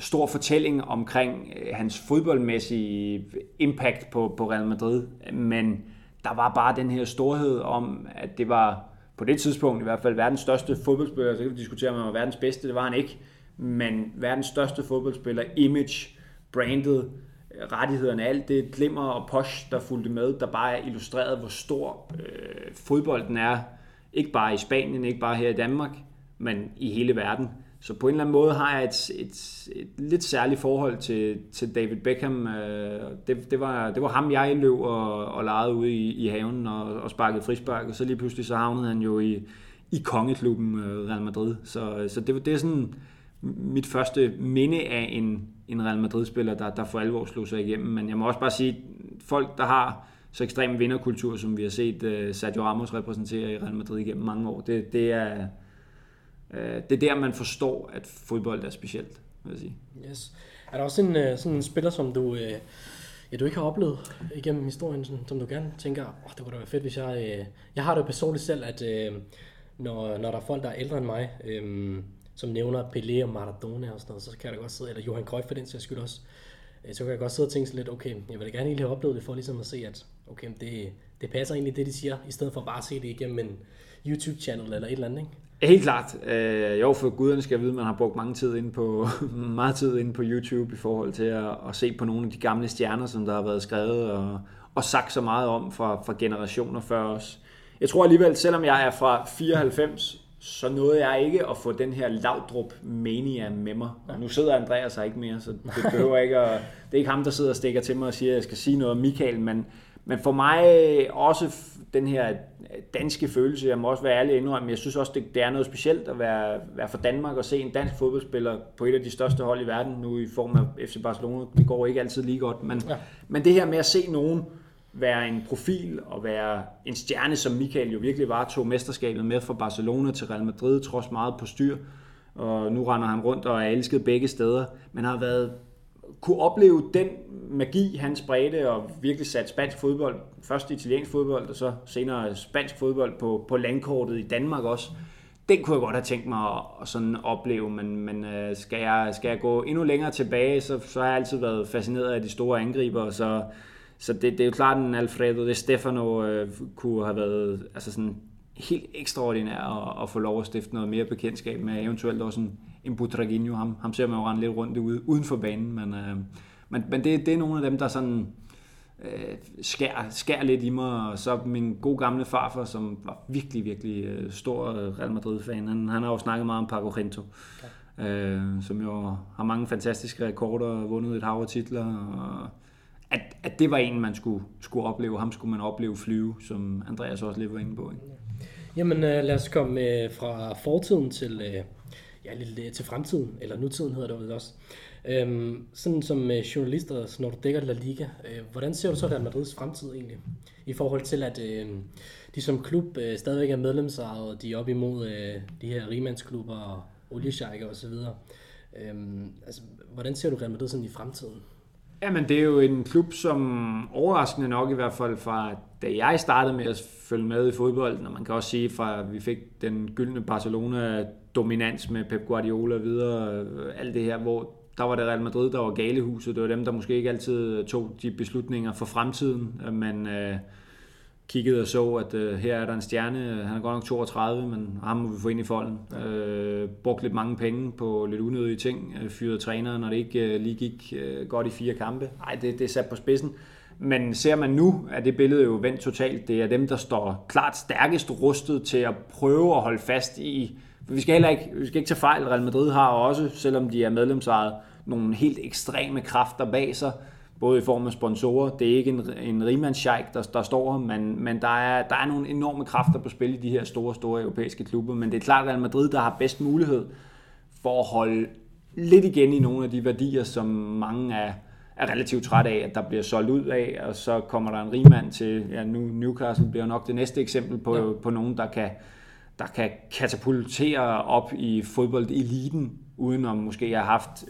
[0.00, 3.24] stor fortælling omkring øh, hans fodboldmæssige
[3.58, 5.84] impact på, på Real Madrid, men
[6.24, 8.84] der var bare den her storhed om, at det var
[9.16, 12.06] på det tidspunkt i hvert fald verdens største fodboldspiller, så kan vi diskutere, om han
[12.06, 13.18] var verdens bedste, det var han ikke,
[13.56, 16.18] men verdens største fodboldspiller, image,
[16.52, 17.10] brandet,
[17.54, 21.48] øh, rettighederne, alt det glimmer og posh, der fulgte med, der bare er illustreret, hvor
[21.48, 23.58] stor øh, fodbolden er,
[24.12, 25.90] ikke bare i Spanien, ikke bare her i Danmark,
[26.38, 27.48] men i hele verden.
[27.80, 31.38] Så på en eller anden måde har jeg et, et, et lidt særligt forhold til,
[31.52, 32.46] til David Beckham.
[32.46, 36.28] Øh, det, det, var, det var ham, jeg løb og, og legede ude i, i
[36.28, 39.42] haven og, og sparkede frispark, og så lige pludselig så havnede han jo i,
[39.90, 41.54] i kongeklubben øh, Real Madrid.
[41.64, 42.94] Så, så det, det er sådan
[43.42, 47.88] mit første minde af en, en Real Madrid-spiller, der, der for alvor slog sig igennem.
[47.88, 48.84] Men jeg må også bare sige,
[49.24, 53.58] folk, der har så ekstrem vinderkultur, som vi har set uh, Sergio Ramos repræsentere i
[53.58, 55.46] Real Madrid igennem mange år, det, det, er,
[56.50, 59.76] uh, det er der, man forstår, at fodbold er specielt, vil jeg sige.
[60.10, 60.32] Yes.
[60.72, 62.38] Er der også en uh, sådan en spiller, som du, uh,
[63.32, 66.52] ja, du ikke har oplevet igennem historien, sådan, som du gerne tænker, oh, det kunne
[66.52, 67.38] da være fedt, hvis jeg...
[67.40, 69.16] Uh, jeg har det personligt selv, at uh,
[69.78, 71.30] når, når der er folk, der er ældre end mig,
[71.62, 74.90] um, som nævner Pelé og Maradona og sådan noget, så kan jeg da godt sidde,
[74.90, 76.20] eller Johan Cruyff for den sags skyld også,
[76.84, 78.86] øh, så kan jeg godt sidde og tænke lidt, okay, jeg vil da gerne egentlig
[78.86, 81.92] have oplevet det for ligesom at se, at okay, det, det passer egentlig det, de
[81.92, 83.56] siger, i stedet for bare at se det igennem en
[84.06, 85.30] YouTube-channel eller et eller andet, ikke?
[85.62, 86.16] Helt klart.
[86.26, 89.08] Øh, jo, for guderne skal vide, at man har brugt mange tid inde på,
[89.60, 92.38] meget tid inde på YouTube i forhold til at, at se på nogle af de
[92.38, 94.40] gamle stjerner, som der har været skrevet og,
[94.74, 97.38] og sagt så meget om fra, fra generationer før os.
[97.80, 101.92] Jeg tror alligevel, selvom jeg er fra 94, så nåede jeg ikke at få den
[101.92, 103.90] her Laudrup mania med mig.
[104.08, 105.60] Og nu sidder Andreas her ikke mere, så det
[105.92, 108.32] behøver ikke at, det er ikke ham, der sidder og stikker til mig og siger,
[108.32, 109.66] at jeg skal sige noget om Michael, men,
[110.04, 110.64] men for mig
[111.12, 111.56] også
[111.94, 112.34] den her
[112.94, 115.66] danske følelse, jeg må også være ærlig indrømme, jeg synes også, det, det er noget
[115.66, 119.10] specielt at være, være for Danmark og se en dansk fodboldspiller på et af de
[119.10, 121.44] største hold i verden, nu i form af FC Barcelona.
[121.56, 122.96] Det går ikke altid lige godt, men, ja.
[123.28, 124.44] men det her med at se nogen,
[124.92, 129.40] være en profil og være en stjerne, som Michael jo virkelig var, tog mesterskabet med
[129.40, 131.76] fra Barcelona til Real Madrid, trods meget på styr.
[132.34, 134.64] Og nu render han rundt og er elsket begge steder.
[134.92, 135.52] Men har været
[136.20, 137.08] kunne opleve den
[137.50, 142.78] magi, han spredte og virkelig sat spansk fodbold, først italiensk fodbold, og så senere spansk
[142.78, 144.90] fodbold på, på landkortet i Danmark også.
[145.48, 148.80] Den kunne jeg godt have tænkt mig at, at sådan opleve, men, men øh, skal,
[148.80, 152.22] jeg, skal jeg gå endnu længere tilbage, så, så har jeg altid været fascineret af
[152.22, 153.42] de store angriber, så
[154.02, 157.92] så det, det er jo klart, at Alfredo de Stefano øh, kunne have været altså
[157.92, 158.16] sådan
[158.56, 162.58] helt ekstraordinær at, at få lov at stifte noget mere bekendtskab med, eventuelt også en,
[162.84, 163.54] en Butraguinho.
[163.54, 166.16] Ham, ham ser man jo rende lidt rundt ude, uden for banen, men, øh,
[166.68, 168.26] men, men det, det er nogle af dem, der sådan
[169.04, 171.10] øh, skær, skær lidt i mig.
[171.10, 175.88] Og så min gode gamle farfar, som var virkelig, virkelig øh, stor Real Madrid-fan, han,
[175.88, 177.22] han har jo snakket meget om Paco Gento.
[177.98, 178.08] Ja.
[178.08, 181.86] Øh, som jo har mange fantastiske rekorder vundet et hav af titler.
[181.96, 182.61] Og,
[183.12, 185.18] at, at det var en, man skulle, skulle opleve.
[185.18, 187.90] Ham skulle man opleve flyve, som Andreas også lidt var inde på.
[187.90, 188.02] Ikke?
[188.76, 191.64] Jamen øh, lad os komme øh, fra fortiden til, øh,
[192.24, 194.52] ja, lidt, øh, til fremtiden, eller nutiden hedder det vel også.
[195.04, 199.06] Øhm, sådan som øh, journalister, når du dækker La Liga, øh, hvordan ser du så
[199.06, 200.18] Real Madrids fremtid egentlig?
[200.66, 201.68] I forhold til, at øh,
[202.34, 206.56] de som klub øh, stadigvæk er medlemsejet, de er op imod øh, de her rimandsklubber
[206.56, 207.92] og oliesjejker osv.
[208.76, 209.62] Øhm, altså,
[209.94, 211.42] hvordan ser du Real Madrid sådan i fremtiden?
[212.02, 216.20] Jamen, det er jo en klub, som overraskende nok i hvert fald fra da jeg
[216.20, 219.20] startede med at følge med i fodbold, og man kan også sige fra at vi
[219.20, 224.84] fik den gyldne Barcelona-dominans med Pep Guardiola og videre, øh, alt det her, hvor der
[224.84, 226.34] var det Real Madrid, der var galehuset.
[226.34, 230.36] Det var dem, der måske ikke altid tog de beslutninger for fremtiden, øh, men øh,
[231.32, 233.44] kiggede og så, at øh, her er der en stjerne.
[233.44, 235.78] Han er godt nok 32, men ham må vi få ind i folden.
[236.06, 238.94] Øh, brugt lidt mange penge på lidt unødige ting.
[239.02, 242.10] Øh, fyret træneren, når det ikke øh, lige gik øh, godt i fire kampe.
[242.18, 243.30] Nej, det, det er sat på spidsen.
[243.78, 246.28] Men ser man nu, er det billede jo vendt totalt.
[246.28, 250.58] Det er dem, der står klart stærkest rustet til at prøve at holde fast i...
[250.86, 252.24] For vi skal heller ikke, vi skal ikke tage fejl.
[252.24, 254.54] Real Madrid har også, selvom de er medlemsejet,
[254.86, 256.92] nogle helt ekstreme kræfter bag sig
[257.42, 258.50] både i form af sponsorer.
[258.50, 261.96] Det er ikke en, en rigmandssjejk, der, der står her, men, men der, er, der
[261.96, 264.94] er nogle enorme kræfter på spil i de her store, store europæiske klubber.
[264.94, 266.86] Men det er klart, at Real Madrid, der har bedst mulighed
[267.62, 268.26] for at holde
[268.74, 271.32] lidt igen i nogle af de værdier, som mange er,
[271.76, 274.72] er relativt træt af, at der bliver solgt ud af, og så kommer der en
[274.72, 277.92] rigmand til, ja nu Newcastle bliver nok det næste eksempel på, ja.
[278.02, 278.70] på nogen, der kan,
[279.38, 284.24] der kan katapultere op i fodboldeliten, uden om måske have haft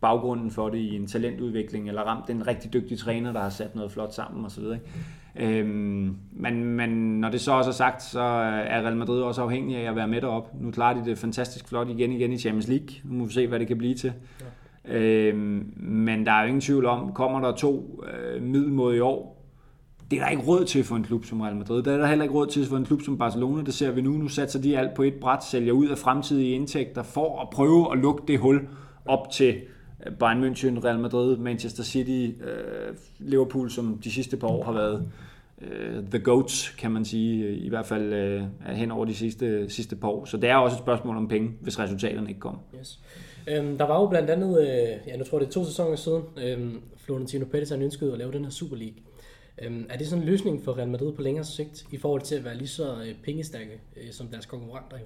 [0.00, 3.74] baggrunden for det i en talentudvikling, eller ramt en rigtig dygtig træner, der har sat
[3.74, 4.64] noget flot sammen osv.
[5.36, 9.76] Øhm, men, men når det så også er sagt, så er Real Madrid også afhængig
[9.76, 10.50] af at være med derop.
[10.60, 12.88] Nu klarer de det fantastisk flot igen igen i Champions League.
[13.04, 14.12] Nu må vi se, hvad det kan blive til.
[14.88, 14.98] Ja.
[14.98, 19.38] Øhm, men der er jo ingen tvivl om, kommer der to øh, middelmåde i år,
[20.10, 21.82] det er der ikke råd til for en klub som Real Madrid.
[21.82, 23.62] Der er der heller ikke råd til for en klub som Barcelona.
[23.62, 24.10] Det ser vi nu.
[24.10, 27.92] Nu satser de alt på et bræt, sælger ud af fremtidige indtægter for at prøve
[27.92, 28.68] at lukke det hul
[29.06, 29.56] op til
[30.18, 35.08] Bayern München, Real Madrid, Manchester City, øh, Liverpool, som de sidste par år har været
[35.62, 39.96] øh, the goats, kan man sige, i hvert fald øh, hen over de sidste, sidste
[39.96, 40.24] par år.
[40.24, 42.60] Så det er også et spørgsmål om penge, hvis resultaterne ikke kommer.
[42.80, 42.98] Yes.
[43.48, 45.96] Øhm, der var jo blandt andet, øh, ja, nu tror jeg det er to sæsoner
[45.96, 48.96] siden, øhm, Florentino Pérez han ønskede at lave den her Super League.
[49.62, 52.34] Øhm, er det sådan en løsning for Real Madrid på længere sigt, i forhold til
[52.34, 55.04] at være lige så øh, pengestærke øh, som deres konkurrenter jo?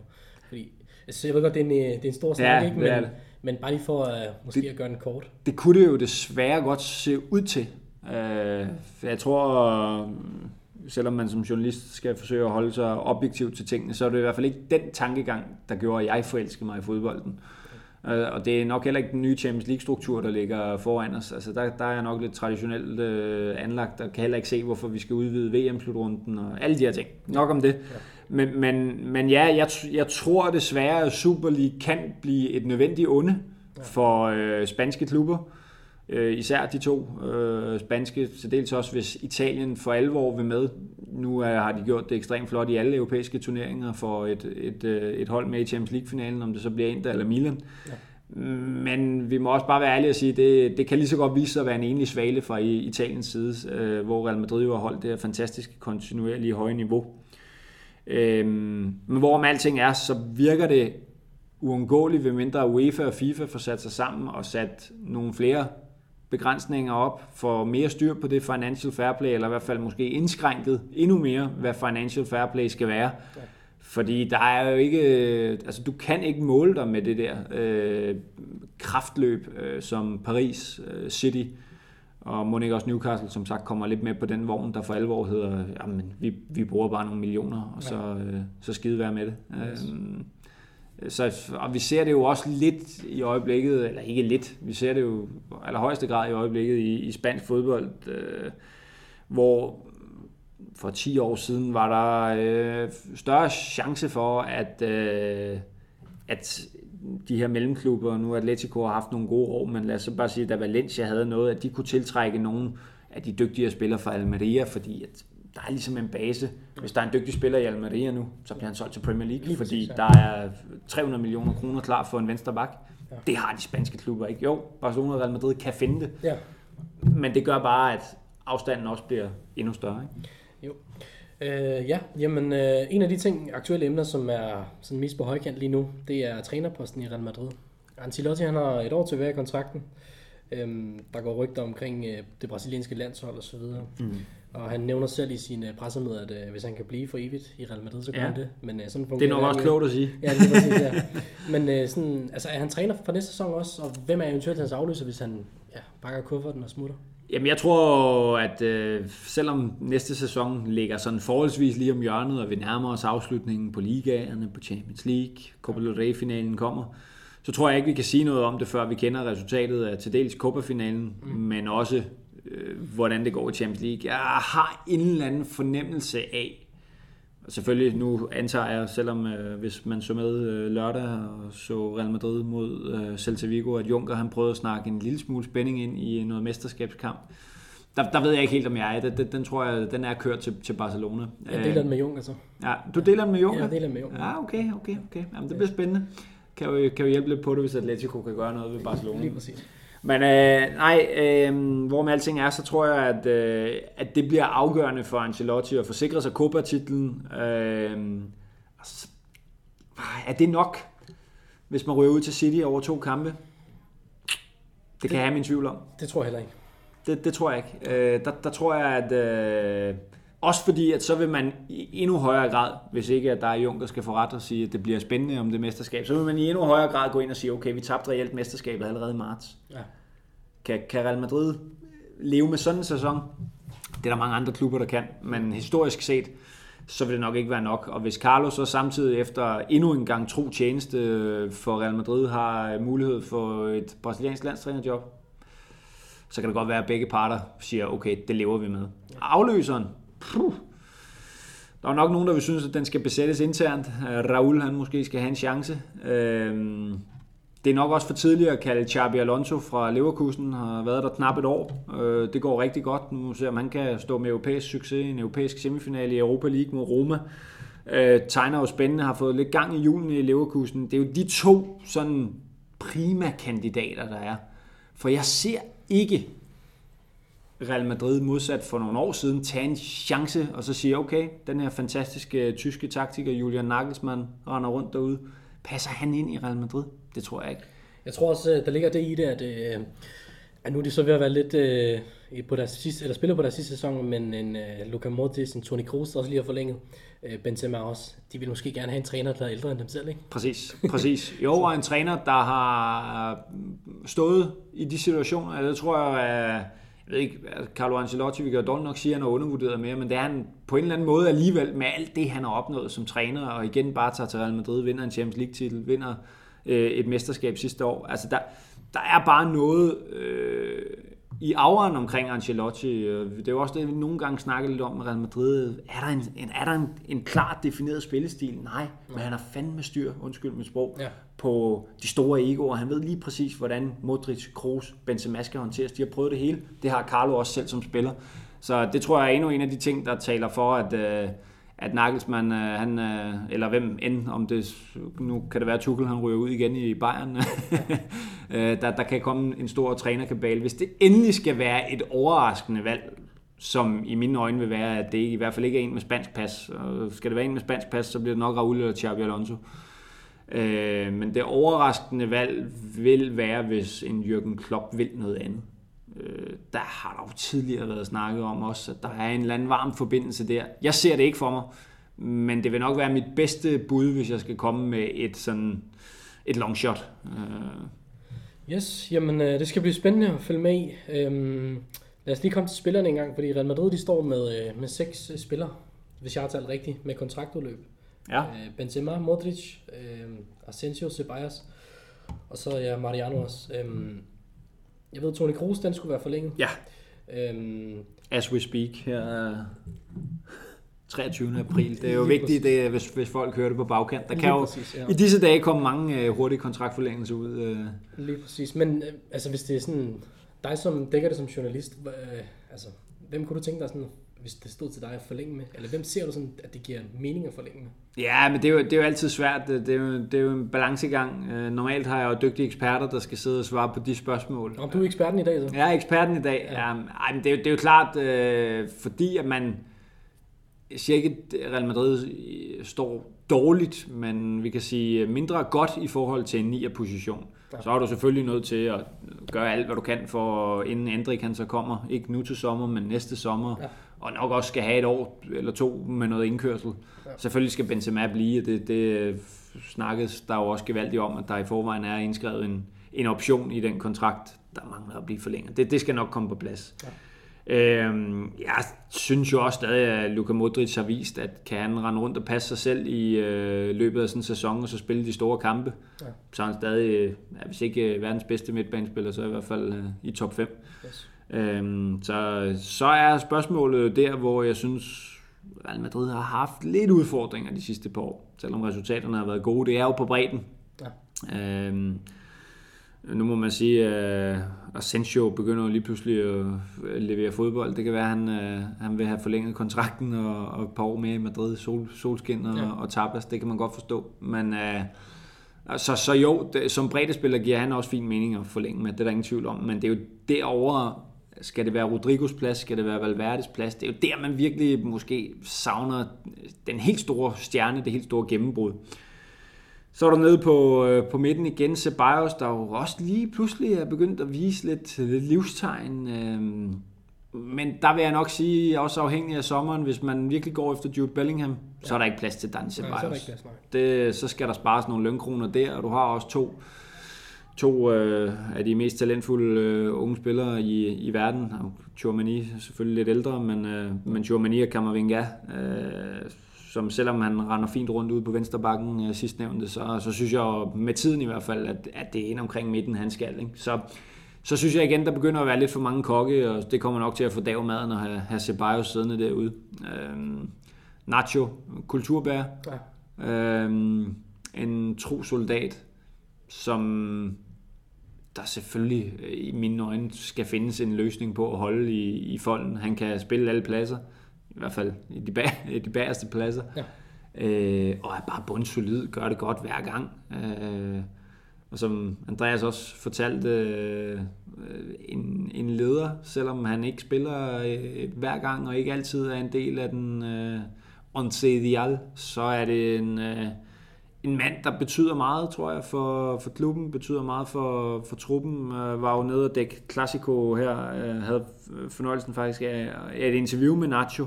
[0.49, 0.73] Fordi,
[1.07, 2.81] altså, jeg ved godt, det er en, øh, det er en stor snak, Ja, ikke?
[2.81, 3.11] det er Men, det.
[3.43, 5.31] Men bare lige for uh, måske Det- at gøre den kort.
[5.47, 7.67] Det kunne det jo desværre godt se ud til.
[8.99, 9.63] For jeg tror,
[10.03, 10.09] øh,
[10.89, 14.19] selvom man som journalist skal forsøge at holde sig objektiv til tingene, så er det
[14.19, 17.41] i hvert fald ikke den tankegang, der gjorde, at jeg forelskede mig i fodbolden.
[18.03, 21.33] Og det er nok heller ikke den nye Champions League-struktur, der ligger foran os.
[21.33, 24.63] Altså der, der er jeg nok lidt traditionelt øh, anlagt, og kan heller ikke se,
[24.65, 27.09] hvorfor vi skal udvide VM-slutrunden og alle de her ting.
[27.27, 27.77] Nok om det.
[28.33, 33.09] Men, men, men ja, jeg, jeg tror desværre, at Super League kan blive et nødvendigt
[33.09, 33.39] onde
[33.83, 35.49] for øh, spanske klubber.
[36.09, 40.69] Øh, især de to øh, spanske, til dels også hvis Italien for alvor vil med.
[41.13, 44.85] Nu er, har de gjort det ekstremt flot i alle europæiske turneringer for et, et,
[44.85, 47.61] øh, et hold med i Champions League-finalen, om det så bliver Inter eller Milan.
[47.87, 47.93] Ja.
[48.85, 51.17] Men vi må også bare være ærlige og sige, at det, det kan lige så
[51.17, 54.65] godt vise sig at være en enlig svale fra Italiens side, øh, hvor Real Madrid
[54.65, 57.07] jo har holdt det her fantastiske, kontinuerlige høje niveau.
[58.07, 60.93] Øhm, men hvorom alting er, så virker det
[61.61, 65.67] uundgåeligt, ved mindre UEFA og FIFA får sat sig sammen og sat nogle flere
[66.31, 70.09] begrænsninger op, for mere styr på det financial fair play, eller i hvert fald måske
[70.09, 73.11] indskrænket endnu mere, hvad financial fair play skal være.
[73.37, 73.41] Ja.
[73.81, 75.01] Fordi der er jo ikke,
[75.65, 78.15] altså du kan ikke måle dig med det der øh,
[78.79, 81.45] kraftløb, øh, som Paris øh, City
[82.25, 84.95] og må ikke også Newcastle, som sagt, kommer lidt med på den vogn, der for
[84.95, 89.13] alvor hedder, jamen, vi, vi bruger bare nogle millioner, og så, øh, så skide være
[89.13, 89.35] med det.
[89.73, 89.89] Yes.
[89.93, 90.25] Øhm,
[91.09, 94.93] så, og vi ser det jo også lidt i øjeblikket, eller ikke lidt, vi ser
[94.93, 98.51] det jo i allerhøjeste grad i øjeblikket i, i spansk fodbold, øh,
[99.29, 99.87] hvor
[100.77, 105.59] for 10 år siden var der øh, større chance for, at, øh,
[106.29, 106.67] at
[107.29, 110.29] de her mellemklubber, nu Atletico har haft nogle gode år, men lad os så bare
[110.29, 112.73] sige, at da Valencia havde noget, at de kunne tiltrække nogle
[113.11, 116.51] af de dygtigere spillere fra Almeria, fordi at der er ligesom en base.
[116.81, 119.29] Hvis der er en dygtig spiller i Almeria nu, så bliver han solgt til Premier
[119.29, 120.51] League, Lige fordi der er
[120.89, 122.77] 300 millioner kroner klar for en venstre bak.
[123.11, 123.17] Ja.
[123.27, 124.43] Det har de spanske klubber ikke.
[124.45, 126.35] Jo, Barcelona og Real Madrid kan finde det, Ja.
[127.03, 128.03] men det gør bare, at
[128.47, 130.03] afstanden også bliver endnu større.
[130.03, 130.29] Ikke?
[130.63, 130.73] Jo.
[131.43, 135.25] Øh, ja, jamen øh, en af de ting, aktuelle emner, som er sådan mest på
[135.25, 137.49] højkant lige nu, det er trænerposten i Real Madrid.
[137.99, 139.83] Ancelotti han har et år tilbage i kontrakten.
[140.53, 143.83] Øhm, der går rygter omkring øh, det brasilianske landshold og så videre.
[144.01, 144.17] Mm.
[144.55, 147.19] Og han nævner selv i sin øh, pressemøde, at øh, hvis han kan blive for
[147.19, 148.27] evigt i Real Madrid, så gør Ja.
[148.27, 148.49] han det.
[148.61, 150.11] Men øh, sådan Det er nok også klogt at sige.
[150.23, 151.03] Ja, lige præcis, ja.
[151.51, 153.83] Men øh, sådan, altså, er han træner for næste sæson også?
[153.83, 156.97] Og hvem er eventuelt hans afløser, hvis han ja, pakker kufferten og smutter?
[157.33, 162.51] Jamen jeg tror, at øh, selvom næste sæson ligger sådan forholdsvis lige om hjørnet, og
[162.51, 166.85] vi nærmer os afslutningen på ligaerne, på Champions League, Copa del Rey-finalen kommer,
[167.43, 169.99] så tror jeg ikke, vi kan sige noget om det, før vi kender resultatet af
[169.99, 171.29] til dels Copa-finalen, mm.
[171.29, 172.03] men også
[172.47, 174.01] øh, hvordan det går i Champions League.
[174.05, 176.62] Jeg har en eller anden fornemmelse af,
[177.49, 182.11] selvfølgelig nu antager jeg, selvom øh, hvis man så med øh, lørdag og så Real
[182.11, 185.83] Madrid mod øh, Celta Vigo, at Juncker han prøvede at snakke en lille smule spænding
[185.83, 187.19] ind i noget mesterskabskamp.
[187.97, 189.11] Der, der ved jeg ikke helt, om jeg er.
[189.11, 191.27] Den, den, tror jeg, den er kørt til, til Barcelona.
[191.53, 192.35] Jeg deler den med Juncker så.
[192.63, 193.59] Ja, du deler den med Juncker?
[193.59, 194.25] Ja, jeg deler den med Juncker.
[194.25, 195.25] Ja, okay, okay, okay.
[195.35, 196.07] Jamen, det bliver spændende.
[196.57, 199.21] Kan jo, kan jo hjælpe lidt på det, hvis Atletico kan gøre noget ved Barcelona.
[199.21, 199.69] Lige præcis.
[200.03, 204.29] Men øh, nej, øh, hvor med alting er, så tror jeg, at, øh, at det
[204.29, 207.27] bliver afgørende for Ancelotti at forsikre sig Copa-titlen.
[207.33, 208.21] Øh,
[208.79, 209.09] altså,
[210.27, 210.79] er det nok,
[211.69, 213.35] hvis man ryger ud til City over to kampe?
[215.03, 215.77] Det kan jeg have min tvivl om.
[216.01, 216.53] Det tror jeg heller ikke.
[217.07, 217.95] Det, det tror jeg ikke.
[217.95, 219.13] Øh, der, der tror jeg, at...
[219.13, 219.95] Øh,
[220.43, 223.55] også fordi, at så vil man i endnu højere grad, hvis ikke at der er
[223.55, 226.25] Juncker skal få ret og sige, at det bliver spændende om det mesterskab, så vil
[226.25, 229.15] man i endnu højere grad gå ind og sige, okay, vi tabte reelt mesterskabet allerede
[229.15, 229.57] i marts.
[229.71, 229.79] Ja.
[230.65, 231.55] Kan, kan Real Madrid
[232.21, 233.21] leve med sådan en sæson?
[233.97, 236.31] Det er der mange andre klubber, der kan, men historisk set,
[236.87, 237.89] så vil det nok ikke være nok.
[237.93, 242.79] Og hvis Carlos så samtidig efter endnu en gang tro tjeneste for Real Madrid har
[242.79, 245.03] mulighed for et brasiliansk landstrænerjob,
[246.31, 248.87] så kan det godt være, at begge parter siger, okay, det lever vi med.
[249.21, 249.85] Afløseren,
[250.23, 250.53] puh,
[251.83, 253.87] der er nok nogen, der vil synes, at den skal besættes internt.
[253.87, 255.83] Øh, Raul, han måske skal have en chance.
[256.05, 256.99] Øhm,
[257.65, 261.09] det er nok også for tidligt at kalde Xabi Alonso fra Leverkusen, har været der
[261.09, 261.87] knap et år.
[262.01, 263.13] Øh, det går rigtig godt.
[263.13, 266.75] Nu ser man, han kan stå med europæisk succes, en europæisk semifinale i Europa League
[266.75, 267.19] mod Roma.
[267.91, 270.85] Øh, tegner jo spændende, har fået lidt gang i julen i Leverkusen.
[270.85, 272.33] Det er jo de to sådan
[272.79, 274.37] prima kandidater, der er.
[274.95, 275.59] For jeg ser
[275.89, 276.29] ikke
[277.69, 281.61] Real Madrid modsat for nogle år siden tage en chance og så sige, okay, den
[281.61, 285.19] her fantastiske tyske taktiker Julian Nagelsmann render rundt derude.
[285.65, 286.85] Passer han ind i Real Madrid?
[287.15, 287.63] Det tror jeg ikke.
[288.05, 289.81] Jeg tror også, øh, der ligger det i det, at, øh,
[290.65, 292.01] at nu er de så ved at være lidt øh,
[292.49, 295.63] på deres sidste, eller spiller på deres sidste sæson, men en uh, Luka Modric, en
[295.63, 296.77] Toni Kroos, der også lige har forlænget,
[297.23, 298.15] uh, Benzema også.
[298.33, 300.21] De vil måske gerne have en træner, der er ældre end dem selv, ikke?
[300.31, 301.35] Præcis, præcis.
[301.43, 303.39] Jo, og en træner, der har
[304.07, 306.63] stået i de situationer, det tror jeg, at
[307.07, 309.81] jeg ved ikke, altså, Carlo Ancelotti, vi kan dårligt nok sige, at han er undervurderet
[309.81, 312.45] mere, men det er han på en eller anden måde alligevel med alt det, han
[312.45, 315.87] har opnået som træner, og igen bare tager til Real Madrid, vinder en Champions League-titel,
[315.87, 316.15] vinder
[316.67, 318.07] øh, et mesterskab sidste år.
[318.07, 318.39] Altså, der,
[318.95, 320.83] der er bare noget øh,
[321.43, 323.05] i auraen omkring Ancelotti.
[323.05, 325.75] Øh, det er jo også det, vi nogle gange snakker lidt om med Real Madrid.
[325.89, 328.59] Er der en, en, er der en, en klart defineret spillestil?
[328.65, 331.09] Nej, men han har fandme styr, undskyld mit sprog, ja.
[331.39, 332.77] på de store egoer.
[332.77, 335.93] Han ved lige præcis, hvordan Modric, Kroos, Benzema skal håndteres.
[335.93, 336.63] De har prøvet det hele.
[336.83, 338.13] Det har Carlo også selv som spiller.
[338.61, 340.93] Så det tror jeg er endnu en af de ting, der taler for, at...
[340.93, 341.29] Øh,
[341.83, 344.77] at Nagelsmann, øh, han, øh, eller hvem end, om det,
[345.21, 347.37] nu kan det være, Tuchel han ryger ud igen i Bayern,
[348.51, 350.61] øh, der, der kan komme en stor trænerkabale.
[350.61, 353.19] Hvis det endelig skal være et overraskende valg,
[353.59, 356.01] som i mine øjne vil være, at det i hvert fald ikke er en med
[356.01, 356.69] spansk pas.
[356.69, 359.23] Og skal det være en med spansk pas, så bliver det nok Raul eller Xabi
[359.23, 359.57] Alonso.
[360.53, 365.63] Øh, men det overraskende valg vil være, hvis en Jürgen Klopp vil noget andet.
[366.17, 369.55] Øh, der har der jo tidligere været snakket om også, at der er en eller
[369.55, 370.65] anden varm forbindelse der.
[370.83, 371.63] Jeg ser det ikke for mig,
[372.17, 375.83] men det vil nok være mit bedste bud, hvis jeg skal komme med et sådan
[376.47, 377.11] et long shot.
[377.25, 377.87] Øh.
[378.73, 380.93] Yes, jamen øh, det skal blive spændende at følge med i.
[381.09, 381.83] Øhm,
[382.25, 384.81] lad os lige komme til spillerne en gang, fordi Real Madrid de står med, øh,
[384.81, 385.77] med seks øh, spillere,
[386.21, 387.87] hvis jeg har talt rigtigt, med kontraktudløb.
[388.29, 388.41] Ja.
[388.43, 390.31] Øh, Benzema, Modric, øh,
[390.69, 391.63] Asensio, Ceballos,
[392.51, 393.75] og så ja, Mariano også.
[393.75, 394.17] Øh,
[395.13, 396.53] jeg ved, Toni Kroos, den skulle være forlænget.
[396.59, 396.69] Ja.
[397.33, 399.55] Øhm, As we speak her
[401.13, 401.61] 23.
[401.61, 402.03] april.
[402.03, 404.29] Det er jo vigtigt, det, hvis, hvis folk hører det på bagkant.
[404.29, 405.07] Der kan jo præcis, ja.
[405.09, 407.59] i disse dage komme mange uh, hurtige kontraktforlængelser ud.
[407.59, 408.27] Uh.
[408.27, 408.75] Lige præcis.
[408.75, 410.15] Men uh, altså, hvis det er sådan,
[410.65, 412.13] dig som dækker det som journalist, uh,
[412.71, 412.89] altså,
[413.29, 414.07] hvem kunne du tænke dig sådan
[414.43, 415.65] hvis det stod til dig at forlænge med?
[415.75, 417.91] Eller hvem ser du sådan, at det giver mening at forlænge med?
[418.25, 419.63] Ja, men det er jo, det er jo altid svært.
[419.69, 421.51] Det er jo, det er jo en balancegang.
[421.53, 424.75] Øh, normalt har jeg jo dygtige eksperter, der skal sidde og svare på de spørgsmål.
[424.79, 425.77] Om du er eksperten i dag, så?
[425.77, 426.69] Jeg er eksperten i dag.
[426.71, 426.89] Ja.
[426.89, 429.77] Ja, men det, er jo, det er jo klart, øh, fordi at man...
[430.93, 432.29] Jeg siger ikke, at Real Madrid
[432.83, 437.47] står dårligt, men vi kan sige mindre godt i forhold til en 9 position.
[437.73, 437.83] Ja.
[437.83, 439.05] Så er du selvfølgelig nødt til at
[439.53, 442.07] gøre alt, hvad du kan for, inden Andrik han så kommer.
[442.11, 443.77] Ikke nu til sommer, men næste sommer.
[443.81, 443.87] Ja
[444.23, 446.93] og nok også skal have et år eller to med noget indkørsel.
[447.27, 447.31] Ja.
[447.37, 449.37] Selvfølgelig skal Benzema blive, det, det
[449.89, 453.73] snakkes der jo også gevaldigt om, at der i forvejen er indskrevet en, en option
[453.73, 455.77] i den kontrakt, der mangler at blive forlænget.
[455.77, 456.95] Det, det skal nok komme på plads.
[457.03, 457.09] Ja.
[457.67, 462.21] Øhm, jeg synes jo også stadig, at Luka Modric har vist, at kan han rende
[462.21, 465.25] rundt og passe sig selv i øh, løbet af sådan en sæson, og så spille
[465.25, 466.27] de store kampe, ja.
[466.53, 469.93] så er han stadig, ja, hvis ikke øh, verdens bedste midtbanespiller, så i hvert fald
[469.93, 470.83] øh, i top 5.
[471.07, 471.29] Yes.
[471.51, 475.33] Øhm, så, så er spørgsmålet der, hvor jeg synes,
[475.89, 479.91] Real Madrid har haft lidt udfordringer de sidste par år, selvom resultaterne har været gode.
[479.91, 480.61] Det er jo på bredden.
[481.01, 481.59] Ja.
[481.61, 482.19] Øhm,
[483.25, 484.59] nu må man sige, at
[484.95, 486.43] Asensio begynder lige pludselig
[487.15, 487.95] at levere fodbold.
[487.95, 491.03] Det kan være, at han, øh, han vil have forlænget kontrakten og, og et par
[491.03, 492.91] år mere i Madrid, sol, solskin og, ja.
[492.91, 493.45] og tapas.
[493.45, 494.31] Det kan man godt forstå.
[494.41, 499.03] Men uh, så, så jo, det, som breddespiller giver han også fin mening at forlænge
[499.03, 499.13] med.
[499.13, 499.77] Det er der ingen tvivl om.
[499.77, 501.15] Men det er jo derovre,
[501.61, 502.79] skal det være Rodrigos plads?
[502.79, 503.95] Skal det være Valverdes plads?
[503.95, 506.25] Det er jo der, man virkelig måske savner
[506.87, 508.93] den helt store stjerne, det helt store gennembrud.
[510.13, 513.93] Så er der nede på, øh, på midten igen Ceballos, der jo også lige pludselig
[513.93, 516.29] er begyndt at vise lidt, lidt livstegn.
[516.29, 516.95] Øhm,
[517.53, 521.09] men der vil jeg nok sige, også afhængig af sommeren, hvis man virkelig går efter
[521.19, 522.09] Jude Bellingham, ja.
[522.09, 523.23] så er der ikke plads til Dan Ceballos.
[523.23, 526.49] Nej, så, plads, det, så skal der spares nogle lønkroner der, og du har også
[526.49, 526.75] to
[527.77, 531.73] to øh, af de mest talentfulde øh, unge spillere i, i verden.
[532.17, 536.51] Chouamani selvfølgelig lidt ældre, men, øh, men Chouamani og Camavinga, øh,
[536.93, 540.53] som selvom han render fint rundt ude på venstre bakken øh, sidstnævnte, så, så synes
[540.53, 543.61] jeg med tiden i hvert fald, at, at det er en omkring midten, han skal.
[543.61, 543.71] Ikke?
[543.75, 544.01] Så,
[544.63, 547.21] så synes jeg igen, der begynder at være lidt for mange kokke, og det kommer
[547.21, 549.73] nok til at få dag maden og have, have Ceballos siddende derude.
[550.15, 550.71] Øhm,
[551.27, 551.69] Nacho,
[552.07, 552.63] kulturbær.
[553.39, 553.51] Ja.
[553.51, 554.35] Øhm,
[554.75, 556.05] en tro soldat,
[556.69, 557.57] som
[558.57, 562.59] der selvfølgelig øh, i mine øjne skal findes en løsning på at holde i, i
[562.59, 562.97] folden.
[562.97, 564.19] Han kan spille alle pladser,
[564.77, 565.71] i hvert fald i de, bag,
[566.05, 566.83] de bagerste pladser.
[566.97, 567.05] Ja.
[567.55, 570.31] Øh, og er bare bundsolid, gør det godt hver gang.
[570.51, 571.23] Øh,
[571.91, 574.41] og som Andreas også fortalte, øh,
[575.29, 579.73] en, en leder, selvom han ikke spiller øh, hver gang og ikke altid er en
[579.73, 580.81] del af den øh,
[581.63, 583.39] ideal, så er det en...
[583.39, 583.67] Øh,
[584.43, 588.93] en mand, der betyder meget, tror jeg, for, for klubben, betyder meget for, for truppen.
[588.93, 591.65] Øh, var jo nede og dække Classico her, øh, havde
[592.09, 594.47] fornøjelsen faktisk af, af et interview med Nacho.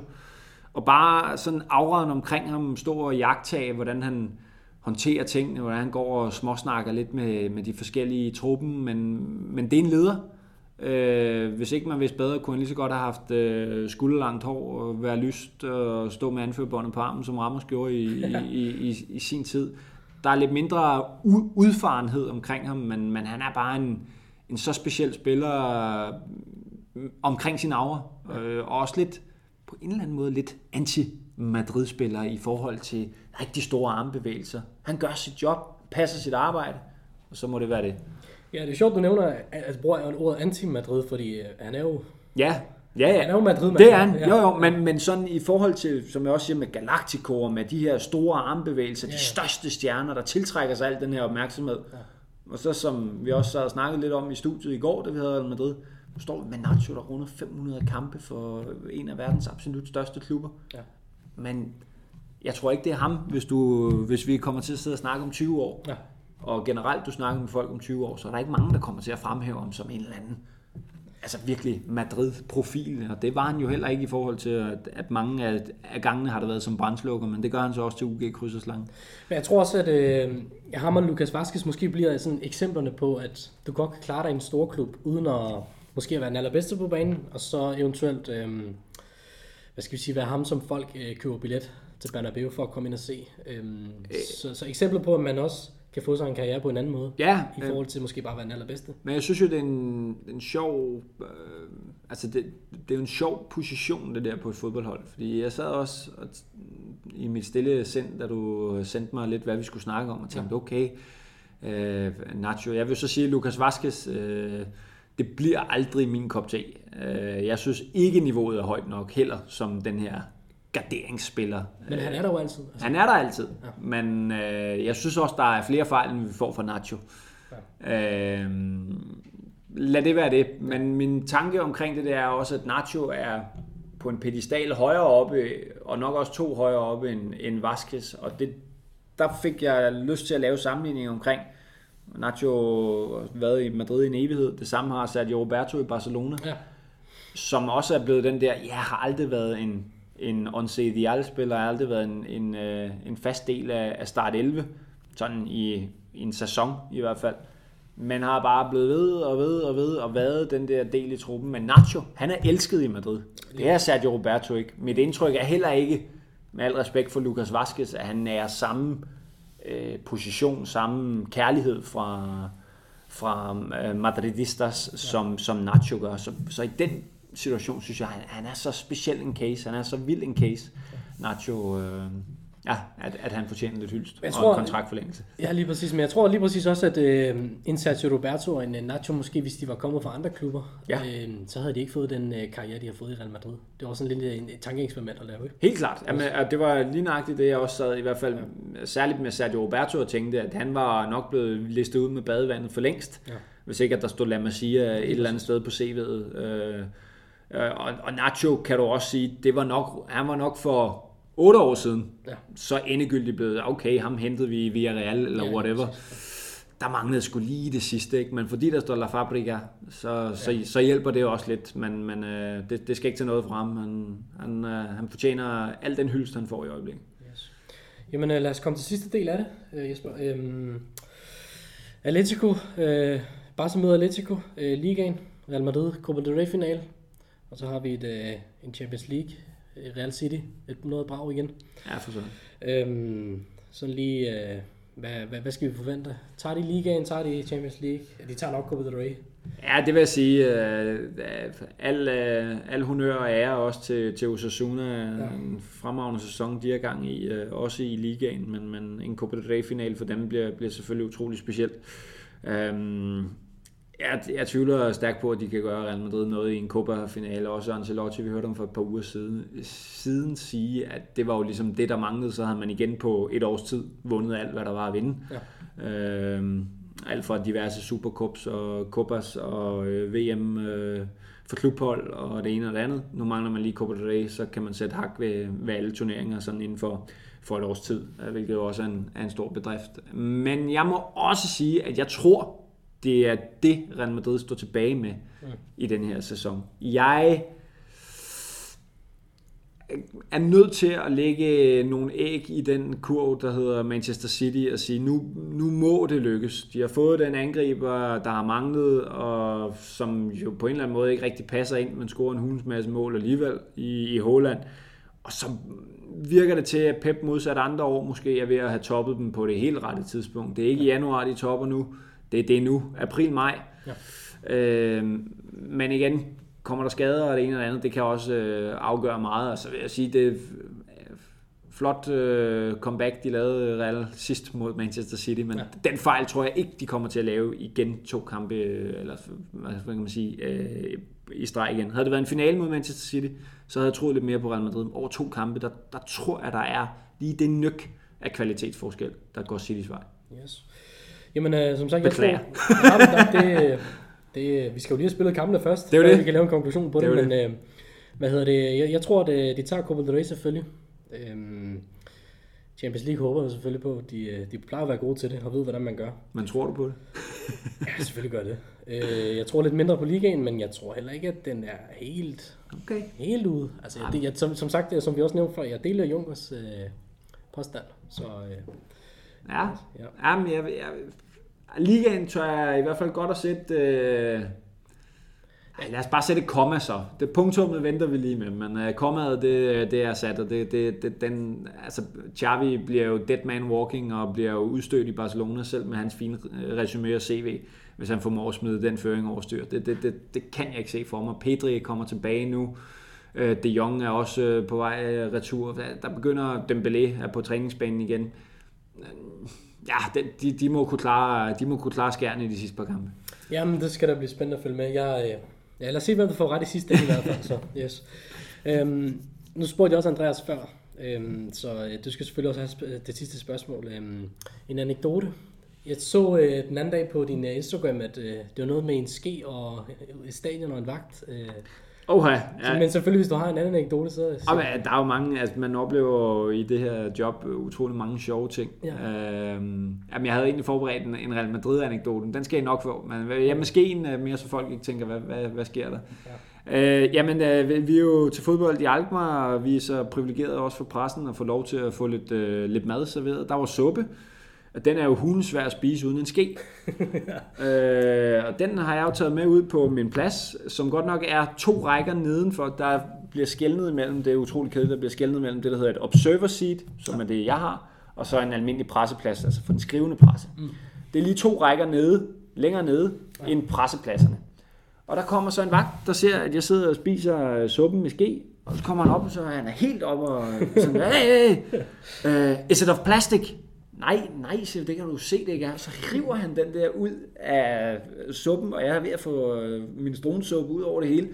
[0.74, 4.32] Og bare sådan auraen omkring ham, stå og jagtage, hvordan han
[4.80, 9.72] håndterer tingene, hvordan han går og småsnakker lidt med, med de forskellige truppen, men, men
[9.72, 10.16] det er en leder.
[10.80, 14.44] Øh, hvis ikke man vidste bedre, kunne han lige så godt have haft øh, skulderlangt
[14.44, 18.70] hår og være lyst og stå med anførbåndet på armen, som Ramos gjorde i, i,
[18.70, 19.74] i, i sin tid.
[20.24, 21.04] Der er lidt mindre
[21.56, 24.00] udfarenhed omkring ham, men, men han er bare en,
[24.50, 25.62] en så speciel spiller
[26.96, 28.02] øh, omkring sin aura.
[28.38, 29.22] Øh, og også lidt,
[29.68, 33.10] på en eller anden måde, lidt anti-Madrid-spiller i forhold til
[33.42, 34.62] rigtig store armbevægelser.
[34.82, 35.58] Han gør sit job,
[35.92, 36.78] passer sit arbejde,
[37.30, 37.96] og så må det være det.
[38.56, 42.02] Ja, det er sjovt, du nævner, at bruger ordet anti-Madrid, fordi øh, han er jo...
[42.38, 42.62] Ja,
[43.00, 43.22] Ja, ja.
[43.22, 46.12] Han er jo Madrid, Det er han, jo jo, men, men sådan i forhold til,
[46.12, 49.18] som jeg også siger med Galactico og med de her store armbevægelser, ja, ja.
[49.18, 51.80] de største stjerner, der tiltrækker sig al den her opmærksomhed.
[51.94, 51.98] Ja.
[52.52, 55.18] Og så som vi også har snakket lidt om i studiet i går, da vi
[55.18, 55.76] havde Madrid,
[56.16, 60.20] nu står vi med Nacho, der runder 500 kampe for en af verdens absolut største
[60.20, 60.50] klubber.
[60.74, 60.80] Ja.
[61.36, 61.74] Men
[62.44, 65.00] jeg tror ikke, det er ham, hvis, du, hvis vi kommer til at sidde og
[65.00, 65.84] snakke om 20 år.
[65.88, 65.96] Ja
[66.40, 68.80] og generelt du snakker med folk om 20 år, så er der ikke mange, der
[68.80, 70.38] kommer til at fremhæve ham som en eller anden
[71.26, 75.48] altså virkelig Madrid-profil, og det var han jo heller ikke i forhold til, at, mange
[75.48, 78.08] af, af gangene har det været som brændslukker, men det gør han så også til
[78.08, 78.88] UG Krydserslangen.
[79.30, 80.36] Men jeg tror også, at øh,
[80.74, 84.32] ham og Lukas Vaskes måske bliver sådan eksemplerne på, at du godt kan klare dig
[84.32, 85.64] i en stor klub, uden at
[85.96, 88.62] måske at være den allerbedste på banen, og så eventuelt, øh,
[89.74, 92.72] hvad skal vi sige, være ham, som folk øh, køber billet til Bernabeu for at
[92.72, 93.28] komme ind og se.
[93.48, 94.16] Øhm, øh.
[94.38, 96.94] så, så eksempler på, at man også kan få sig en karriere på en anden
[96.94, 97.12] måde.
[97.20, 97.44] Ja.
[97.58, 98.94] I øh, forhold til måske bare at være den allerbedste.
[99.04, 101.04] Men jeg synes jo, det er en, en sjov...
[101.22, 101.28] Øh,
[102.10, 105.00] altså, det, det er jo en sjov position, det der på et fodboldhold.
[105.06, 106.28] Fordi jeg sad også og,
[107.16, 110.30] i mit stille sind, da du sendte mig lidt, hvad vi skulle snakke om, og
[110.30, 110.62] tænkte, ja.
[110.62, 110.90] okay,
[111.64, 112.74] øh, Nacho.
[112.74, 114.08] Jeg vil så sige, at Lukas Vaskes...
[114.08, 114.66] Øh,
[115.18, 116.64] det bliver aldrig min kop te.
[117.04, 120.22] Øh, jeg synes ikke, niveauet er højt nok heller, som den her
[120.76, 121.64] garderingsspiller.
[121.90, 122.64] Men han er der jo altid.
[122.74, 122.86] Altså.
[122.86, 123.48] Han er der altid.
[123.64, 123.70] Ja.
[123.78, 126.98] Men øh, jeg synes også, der er flere fejl, end vi får fra Nacho.
[127.86, 128.42] Ja.
[128.42, 128.52] Øh,
[129.70, 130.48] lad det være det.
[130.62, 133.40] Men min tanke omkring det, det er også, at Nacho er
[134.00, 135.44] på en pedestal højere oppe,
[135.86, 138.14] og nok også to højere oppe end, end Vasquez.
[138.14, 138.54] Og det,
[139.20, 141.42] der fik jeg lyst til at lave sammenligning omkring.
[142.18, 142.50] Nacho
[143.20, 144.58] har været i Madrid i en evighed.
[144.58, 146.36] Det samme har Sergio Roberto i Barcelona.
[146.46, 146.54] Ja.
[147.36, 149.86] Som også er blevet den der, jeg har aldrig været en
[150.20, 154.36] en Once Ideal-spiller har aldrig været en, en, øh, en fast del af, af start
[154.36, 154.66] 11,
[155.16, 155.74] sådan i,
[156.14, 157.36] i en sæson i hvert fald.
[157.96, 161.18] Men har bare blevet ved og ved og ved og været den der del i
[161.18, 161.52] truppen.
[161.52, 163.22] Men Nacho, han er elsket i Madrid.
[163.58, 164.74] Det er Sergio Roberto ikke.
[164.78, 166.06] Mit indtryk er heller ikke,
[166.52, 168.98] med al respekt for Lucas Vazquez, at han er samme
[169.66, 172.50] øh, position, samme kærlighed fra,
[173.08, 176.18] fra øh, madridistas, som, som Nacho gør.
[176.18, 176.90] Så, så i den
[177.36, 180.38] situation, synes jeg, han, han er så speciel en case, han er så vild en
[180.38, 180.72] case,
[181.20, 182.04] Nacho, øh,
[182.66, 185.24] ja, at, at han fortjener lidt hyldest jeg tror, og en kontraktforlængelse.
[185.40, 187.36] Ja, lige præcis, men jeg tror lige præcis også, at øh,
[187.78, 191.00] Sergio Roberto og en Nacho, måske hvis de var kommet fra andre klubber, ja.
[191.00, 193.54] øh, så havde de ikke fået den øh, karriere, de har fået i Real Madrid.
[193.80, 195.56] Det var sådan lidt en, et tankeeksperiment at lave, ikke?
[195.62, 198.36] Helt klart, Jamen, det var lige nøjagtigt det, jeg også sad i hvert fald,
[198.80, 198.86] ja.
[198.86, 202.72] særligt med Sergio Roberto, og tænkte, at han var nok blevet listet ud med badevandet
[202.72, 203.34] for længst, ja.
[203.66, 206.38] hvis ikke at der stod La Masia et eller andet sted på CV'et.
[206.38, 206.86] Øh, Øh,
[207.56, 211.06] og, og Nacho kan du også sige, det var nok, han var nok for
[211.38, 212.34] 8 år siden, ja.
[212.56, 215.88] så endegyldigt blevet, okay, ham hentede vi via Real eller ja, whatever.
[216.82, 218.36] Der manglede sgu lige det sidste, ikke?
[218.36, 220.36] men fordi der står La Fabrica, så, ja.
[220.36, 223.46] så, så hjælper det også lidt, men, men øh, det, det skal ikke til noget
[223.46, 223.78] fra ham.
[223.78, 227.02] Han, han, øh, han fortjener al den hyldest, han får i øjeblikket.
[227.32, 227.52] Yes.
[228.14, 229.46] Jamen øh, lad os komme til sidste del af det,
[229.80, 230.10] øh, Jesper.
[230.20, 230.82] Øhm,
[232.04, 233.20] Atletico, øh,
[233.58, 236.80] bare som møder Atletico, øh, Ligaen, Real Madrid, Copa del Rey final,
[237.50, 238.34] og så har vi et, øh,
[238.64, 239.32] en Champions League
[239.98, 240.38] Real City.
[240.68, 241.52] Et noget brag igen.
[241.88, 242.30] Ja, for sådan.
[242.62, 244.60] Øhm, sådan lige, øh,
[244.96, 246.16] hvad, hvad, hvad skal vi forvente?
[246.38, 248.06] Tager de ligaen, tager de Champions League?
[248.28, 249.16] De tager nok Copa del Rey.
[249.64, 250.62] Ja, det vil jeg sige.
[250.82, 251.00] Øh,
[251.80, 255.02] al, øh, al honør og ære også til, til Osasuna.
[255.02, 255.30] Ja.
[255.30, 259.36] En fremragende sæson, de er gang i, øh, også i ligaen, men, men en Copa
[259.36, 261.74] del Rey-final for dem bliver, bliver selvfølgelig utrolig specielt.
[262.44, 263.26] Øhm,
[264.00, 267.50] jeg, jeg tvivler stærkt på, at de kan gøre Real Madrid noget i en Copa-finale.
[267.50, 271.36] Også Ancelotti, vi hørte om for et par uger siden, siden sige, at det var
[271.36, 272.32] jo ligesom det, der manglede.
[272.32, 275.16] Så havde man igen på et års tid vundet alt, hvad der var at vinde.
[275.80, 276.38] Ja.
[276.38, 276.66] Øhm,
[277.08, 281.08] alt fra diverse Supercups og Copas og øh, VM øh,
[281.50, 283.04] for klubhold og det ene og det andet.
[283.14, 285.92] Nu mangler man lige Copa del Rey, så kan man sætte hak ved, ved alle
[285.92, 287.08] turneringer sådan inden for,
[287.42, 290.14] for et års tid, hvilket jo også er en, er en stor bedrift.
[290.14, 292.65] Men jeg må også sige, at jeg tror,
[293.06, 295.48] det er det, Real Madrid står tilbage med mm.
[295.78, 296.64] i den her sæson.
[296.82, 297.44] Jeg
[300.32, 304.80] er nødt til at lægge nogle æg i den kurv, der hedder Manchester City, og
[304.80, 306.64] sige, nu, nu må det lykkes.
[306.64, 310.94] De har fået den angriber, der har manglet, og som jo på en eller anden
[310.94, 314.60] måde ikke rigtig passer ind, men scorer en hunds masse mål alligevel i, i Holland.
[315.24, 315.46] Og så
[316.30, 319.32] virker det til, at Pep modsat andre år måske er ved at have toppet dem
[319.32, 320.58] på det helt rette tidspunkt.
[320.58, 321.88] Det er ikke i januar, de topper nu.
[322.32, 323.60] Det, det er nu, april-maj.
[323.88, 323.94] Ja.
[324.56, 325.20] Øh,
[325.52, 326.26] men igen,
[326.64, 329.52] kommer der skader og det ene eller andet, det kan også øh, afgøre meget.
[329.52, 330.34] Og så vil jeg sige, det er
[331.70, 335.64] flot øh, comeback, de lavede Real sidst mod Manchester City, men ja.
[335.90, 339.18] den fejl tror jeg ikke, de kommer til at lave igen to kampe, eller
[339.52, 340.98] hvad kan man sige, øh,
[341.32, 341.92] i streg igen.
[341.92, 343.28] Havde det været en finale mod Manchester City,
[343.68, 344.86] så havde jeg troet lidt mere på Real Madrid.
[344.94, 346.88] Over to kampe, der, der tror jeg, der er
[347.20, 347.90] lige det nyk
[348.22, 350.04] af kvalitetsforskel, der går Citys vej.
[350.44, 350.66] Yes.
[351.36, 352.32] Jamen, øh, som sagt, Beklager.
[352.32, 353.80] jeg tror, jamen, det,
[354.36, 356.20] det, vi skal jo lige have spillet kampene først, det er det.
[356.20, 357.52] vi kan lave en konklusion på det, det, men øh,
[358.18, 360.64] hvad hedder det, jeg, jeg tror, at øh, de tager Copa del Rey selvfølgelig.
[361.12, 361.82] Øhm,
[362.78, 364.02] Champions League håber jeg selvfølgelig på.
[364.10, 366.12] De, øh, de plejer at være gode til det og ved, hvordan man gør.
[366.34, 366.94] Men tror du på det?
[367.88, 368.58] ja, selvfølgelig gør det.
[368.88, 371.78] Øh, jeg tror lidt mindre på ligaen, men jeg tror heller ikke, at den er
[371.92, 373.02] helt, okay.
[373.14, 373.70] helt ude.
[373.84, 376.52] Altså, jeg, det, jeg, som, som sagt, som vi også nævnte før, jeg deler Junkers
[376.52, 376.90] øh,
[377.54, 377.86] påstand.
[378.10, 378.76] Så, øh,
[379.50, 379.68] ja,
[380.00, 380.06] ja.
[380.24, 380.90] ja men jeg, jeg,
[381.78, 383.76] Ligaen tør jeg i hvert fald godt at sætte...
[383.76, 384.42] Øh,
[385.82, 387.02] Ja, lad os bare sætte et komma så.
[387.20, 390.72] Det punktummet venter vi lige med, men øh, kommaet, det, det er sat, og det,
[390.72, 392.02] det, det, den, altså,
[392.38, 396.16] Xavi bliver jo dead man walking, og bliver jo udstødt i Barcelona selv med hans
[396.16, 397.60] fine øh, resume og CV,
[397.98, 399.66] hvis han formår at smide den føring over styr.
[399.66, 401.36] Det, det, det, det kan jeg ikke se for mig.
[401.42, 402.78] Pedri kommer tilbage nu.
[403.36, 405.78] Uh, De Jong er også øh, på vej retur.
[406.02, 408.32] Der begynder Dembélé er på træningsbanen igen
[409.88, 412.86] ja, de, de, må kunne klare, de må kunne klare skærne i de sidste par
[412.86, 413.12] kampe.
[413.52, 414.90] Jamen, det skal da blive spændende at følge med.
[414.90, 415.40] Jeg, øh,
[415.80, 417.44] ja, lad os se, hvem der får ret i sidste ende i hvert fald.
[417.44, 418.04] Så, yes.
[418.66, 419.22] Øhm,
[419.56, 420.70] nu spurgte jeg også Andreas før,
[421.00, 423.88] øhm, så øh, du skal selvfølgelig også have det sidste spørgsmål.
[423.88, 424.30] Øhm,
[424.70, 425.32] en anekdote.
[425.86, 428.86] Jeg så øh, den anden dag på din øh, Instagram, at øh, det var noget
[428.86, 429.86] med en ske og
[430.28, 431.24] et stadion og en vagt.
[431.28, 431.50] Øh,
[432.08, 432.80] Oha, ja.
[432.80, 434.16] Men selvfølgelig, hvis du har en anden anekdote, så...
[434.16, 434.46] så...
[434.50, 438.48] Jamen, der er jo mange, altså man oplever i det her job utrolig mange sjove
[438.48, 438.72] ting.
[438.84, 438.92] Ja.
[438.92, 443.10] Øhm, jamen, jeg havde egentlig forberedt en, en Real Madrid-anekdote, den skal I nok få.
[443.10, 446.00] Men ja, måske en øh, mere, så folk ikke tænker, hvad, hvad, hvad sker der?
[446.26, 446.32] Ja.
[446.72, 450.58] Øh, jamen, øh, vi er jo til fodbold i Alkmaar, og vi er så privilegerede
[450.58, 453.50] også for pressen at få lov til at få lidt, øh, lidt mad serveret.
[453.50, 454.06] Der var suppe,
[454.76, 456.58] og den er jo hundesvær at spise uden en ske.
[457.60, 457.66] ja.
[457.66, 461.24] øh, og den har jeg jo taget med ud på min plads, som godt nok
[461.28, 462.76] er to rækker nedenfor.
[462.78, 463.00] Der
[463.32, 466.02] bliver skældnet imellem, det er utroligt kedeligt, der bliver skældnet imellem det, der hedder et
[466.02, 469.80] observer seat, som er det, jeg har, og så en almindelig presseplads, altså for den
[469.80, 470.48] skrivende presse.
[470.58, 470.70] Mm.
[471.14, 473.52] Det er lige to rækker nede, længere nede, ja.
[473.52, 474.38] end pressepladserne.
[475.08, 478.10] Og der kommer så en vagt, der ser, at jeg sidder og spiser suppen med
[478.10, 480.46] ske, og så kommer han op, og så er han helt op og
[480.78, 481.56] sådan, hey,
[482.26, 483.54] hey, uh, is it of plastic?
[484.00, 485.78] Nej, nej, siger det kan du se, det ikke er.
[485.78, 488.00] Så river han den der ud af
[488.32, 491.28] suppen, og jeg er ved at få øh, min stronsuppe ud over det hele.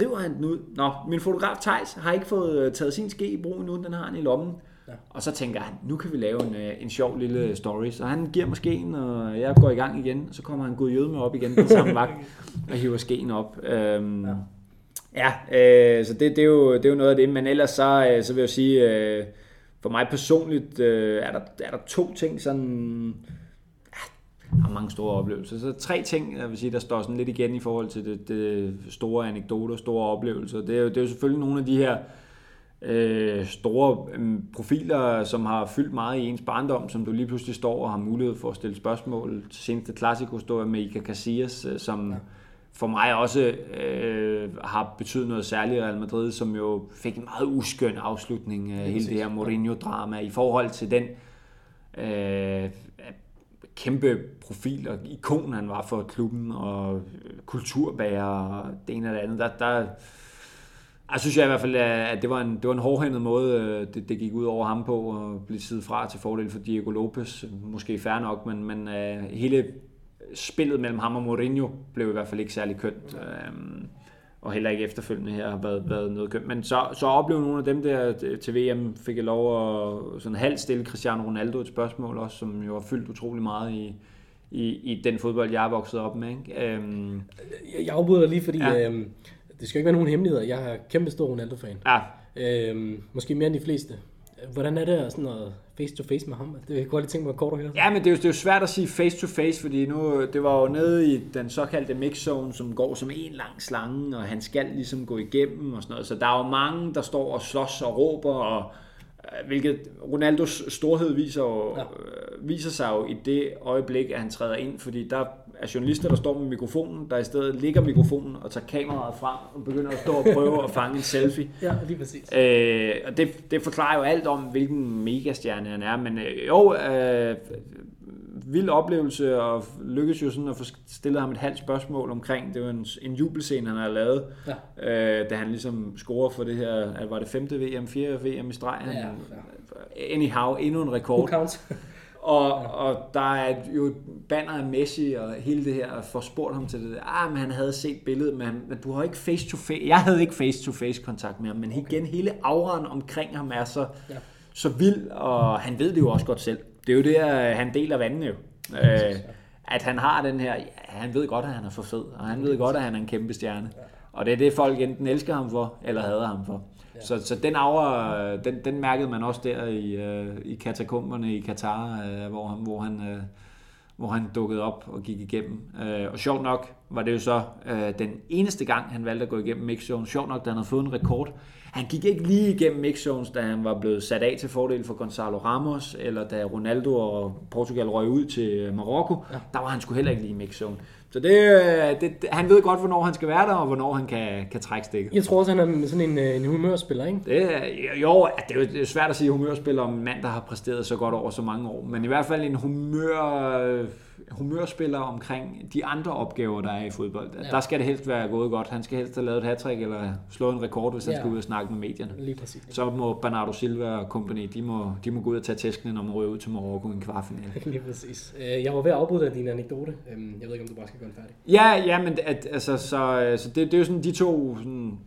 [0.00, 0.58] River han den ud.
[0.76, 3.92] Nå, min fotograf Tejs har ikke fået øh, taget sin ske i brug nu, den
[3.92, 4.54] har han i lommen.
[4.88, 4.92] Ja.
[5.10, 7.90] Og så tænker han, nu kan vi lave en, øh, en sjov lille story.
[7.90, 10.26] Så han giver mig skeen, og jeg går i gang igen.
[10.28, 12.12] Og så kommer han god jøde med op igen, den samme vagt,
[12.70, 13.58] og hiver skeen op.
[13.62, 17.28] Øhm, ja, ja øh, så det, det, er jo, det er jo noget af det.
[17.28, 19.24] Men ellers så, så vil jeg sige, øh,
[19.80, 23.14] for mig personligt øh, er, der, er der to ting, sådan...
[23.92, 25.58] Ah, har mange store oplevelser.
[25.58, 28.28] Så tre ting, jeg vil sige, der står sådan lidt igen i forhold til det,
[28.28, 30.60] det store anekdoter, store oplevelser.
[30.60, 31.98] Det er, jo, det er jo selvfølgelig nogle af de her
[32.82, 37.54] øh, store øh, profiler, som har fyldt meget i ens barndom, som du lige pludselig
[37.54, 39.42] står og har mulighed for at stille spørgsmål.
[39.50, 42.10] Til seneste klassiko står jeg med Ica Casillas, øh, som...
[42.10, 42.16] Ja
[42.72, 43.40] for mig også
[43.80, 48.72] øh, har betydet noget særligt i Real Madrid, som jo fik en meget uskøn afslutning
[48.72, 51.04] af hele det her Mourinho-drama i forhold til den
[51.98, 52.70] øh,
[53.76, 57.02] kæmpe profil og ikon, han var for klubben, og
[57.46, 59.38] kulturbærer og det ene og det andet.
[59.38, 59.86] Der, der,
[61.12, 63.60] jeg synes jeg i hvert fald, at det var en, det var en hårdhændet måde,
[63.60, 66.58] øh, det, det gik ud over ham på at blive siddet fra til fordel for
[66.58, 67.44] Diego Lopez.
[67.62, 69.64] Måske fair nok, men, men uh, hele
[70.34, 73.14] spillet mellem ham og Mourinho blev i hvert fald ikke særlig kønt.
[73.14, 73.54] Uh,
[74.42, 76.46] og heller ikke efterfølgende her har været, været noget kønt.
[76.46, 80.36] Men så, så oplevede nogle af dem der til VM, fik jeg lov at sådan
[80.36, 83.94] halvt stille Cristiano Ronaldo et spørgsmål også, som jo har fyldt utrolig meget i,
[84.50, 86.28] i, i den fodbold, jeg er vokset op med.
[86.28, 86.78] Ikke?
[86.78, 87.22] Um,
[87.78, 88.86] jeg afbryder lige, fordi ja.
[88.86, 89.10] øhm,
[89.60, 90.44] det skal ikke være nogen hemmeligheder.
[90.44, 91.76] Jeg er kæmpe stor Ronaldo-fan.
[91.86, 92.00] Ja.
[92.36, 93.94] Øhm, måske mere end de fleste.
[94.52, 95.30] Hvordan er det sådan
[95.80, 96.56] noget face-to-face med ham?
[96.68, 97.72] Det kunne lige tænke mig kort at høre.
[97.74, 100.42] Ja, men det er, jo, det er jo svært at sige face-to-face, fordi nu, det
[100.42, 104.40] var jo nede i den såkaldte mix-zone, som går som en lang slange, og han
[104.40, 106.06] skal ligesom gå igennem og sådan noget.
[106.06, 108.70] Så der er jo mange, der står og slås og råber, og
[109.24, 109.80] øh, hvilket
[110.12, 111.82] Ronaldos storhed viser, jo, ja.
[112.42, 115.24] Viser sig jo i det øjeblik, at han træder ind, fordi der
[115.62, 119.36] er journalister, der står med mikrofonen, der i stedet ligger mikrofonen og tager kameraet frem
[119.54, 121.50] og begynder at stå og prøve at fange en selfie.
[121.62, 122.32] Ja, lige præcis.
[122.36, 125.96] Øh, og det, det forklarer jo alt om, hvilken megastjerne han er.
[125.96, 127.36] Men øh, jo, øh,
[128.46, 132.62] vild oplevelse, og lykkedes jo sådan at få stillet ham et halvt spørgsmål omkring, det
[132.62, 135.20] var en, en jubelscene, han har lavet, ja.
[135.20, 138.52] øh, da han ligesom scorer for det her, var det femte VM, fjerde VM i
[138.52, 138.82] streg.
[138.86, 140.14] Ja, ja.
[140.14, 141.30] Anyhow, endnu en rekord.
[142.22, 143.94] Og, og der er jo et
[144.28, 147.02] banner af Messi og hele det her, og får spurgt ham til det der.
[147.02, 149.82] Ah, men han havde set billedet, men, men du har ikke face-to-face.
[149.86, 151.82] Jeg havde ikke face-to-face kontakt med ham, men okay.
[151.82, 154.14] igen, hele auraen omkring ham er så, ja.
[154.54, 156.58] så vild, og han ved det jo også godt selv.
[156.86, 157.20] Det er jo det,
[157.56, 158.34] han deler vandene jo.
[158.82, 159.16] Øh,
[159.64, 162.26] at han har den her, ja, han ved godt, at han er for fed, og
[162.26, 163.70] han ved godt, at han er en kæmpe stjerne.
[164.12, 166.62] Og det er det, folk enten elsker ham for, eller hader ham for.
[167.00, 171.40] Så, så den aura, den, den mærkede man også der i, øh, i katakomberne i
[171.40, 173.22] Katar, øh, hvor han, hvor han, øh,
[173.96, 175.60] hvor han dukkede op og gik igennem.
[175.82, 179.28] Øh, og sjovt nok var det jo så øh, den eneste gang, han valgte at
[179.28, 180.06] gå igennem mixzone.
[180.06, 181.32] Sjovt nok, da han havde fået en rekord.
[181.72, 184.94] Han gik ikke lige igennem mixzones, da han var blevet sat af til fordel for
[184.94, 189.24] Gonzalo Ramos, eller da Ronaldo og Portugal røg ud til Marokko.
[189.32, 189.38] Ja.
[189.52, 190.76] Der var han sgu heller ikke lige i mixzone.
[191.12, 194.06] Så det, øh, det, han ved godt, hvornår han skal være der, og hvornår han
[194.06, 195.14] kan, kan trække stikket.
[195.14, 197.20] Jeg tror også, han er sådan en, øh, en humørspiller, ikke?
[197.26, 197.50] Det,
[198.02, 200.96] jo, det er jo svært at sige humørspiller om en mand, der har præsteret så
[200.96, 201.84] godt over så mange år.
[201.84, 203.84] Men i hvert fald en humør
[204.30, 207.30] humørspiller omkring de andre opgaver, der er i fodbold.
[207.34, 207.48] Ja.
[207.50, 208.68] Der skal det helst være gået godt.
[208.68, 211.20] Han skal helst have lavet et hat eller slået en rekord, hvis han ja.
[211.20, 212.12] skal ud og snakke med medierne.
[212.18, 212.62] Lige præcis.
[212.70, 215.92] Så må Bernardo Silva og company, de må, de må gå ud og tage tæskene,
[215.92, 217.52] når man ryger ud til Marokko i en kvartfinale.
[217.66, 218.34] Lige præcis.
[218.38, 219.94] Øh, jeg var ved at afbryde dig din anekdote.
[220.12, 221.34] Øhm, jeg ved ikke, om du bare skal gøre den færdig.
[221.48, 224.98] Ja, ja men at, altså, så, så det, det er jo sådan de to sådan,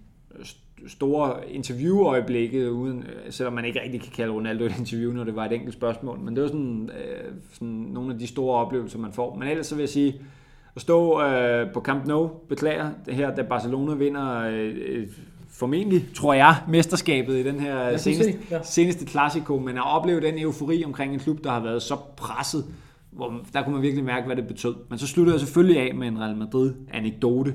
[0.87, 5.45] store interviewøjeblikke, uden, selvom man ikke rigtig kan kalde Ronaldo et interview, når det var
[5.45, 6.19] et enkelt spørgsmål.
[6.19, 9.35] Men det var sådan, øh, sådan nogle af de store oplevelser, man får.
[9.35, 10.15] Men ellers så vil jeg sige,
[10.75, 15.07] at stå øh, på Camp Nou, beklager det her, da Barcelona vinder øh,
[15.49, 18.59] formentlig, tror jeg, mesterskabet i den her seneste, ja.
[18.63, 22.65] seneste Clasico, men at opleve den eufori omkring en klub, der har været så presset,
[23.11, 24.75] hvor der kunne man virkelig mærke, hvad det betød.
[24.89, 27.53] Men så sluttede jeg selvfølgelig af med en Real Madrid-anekdote,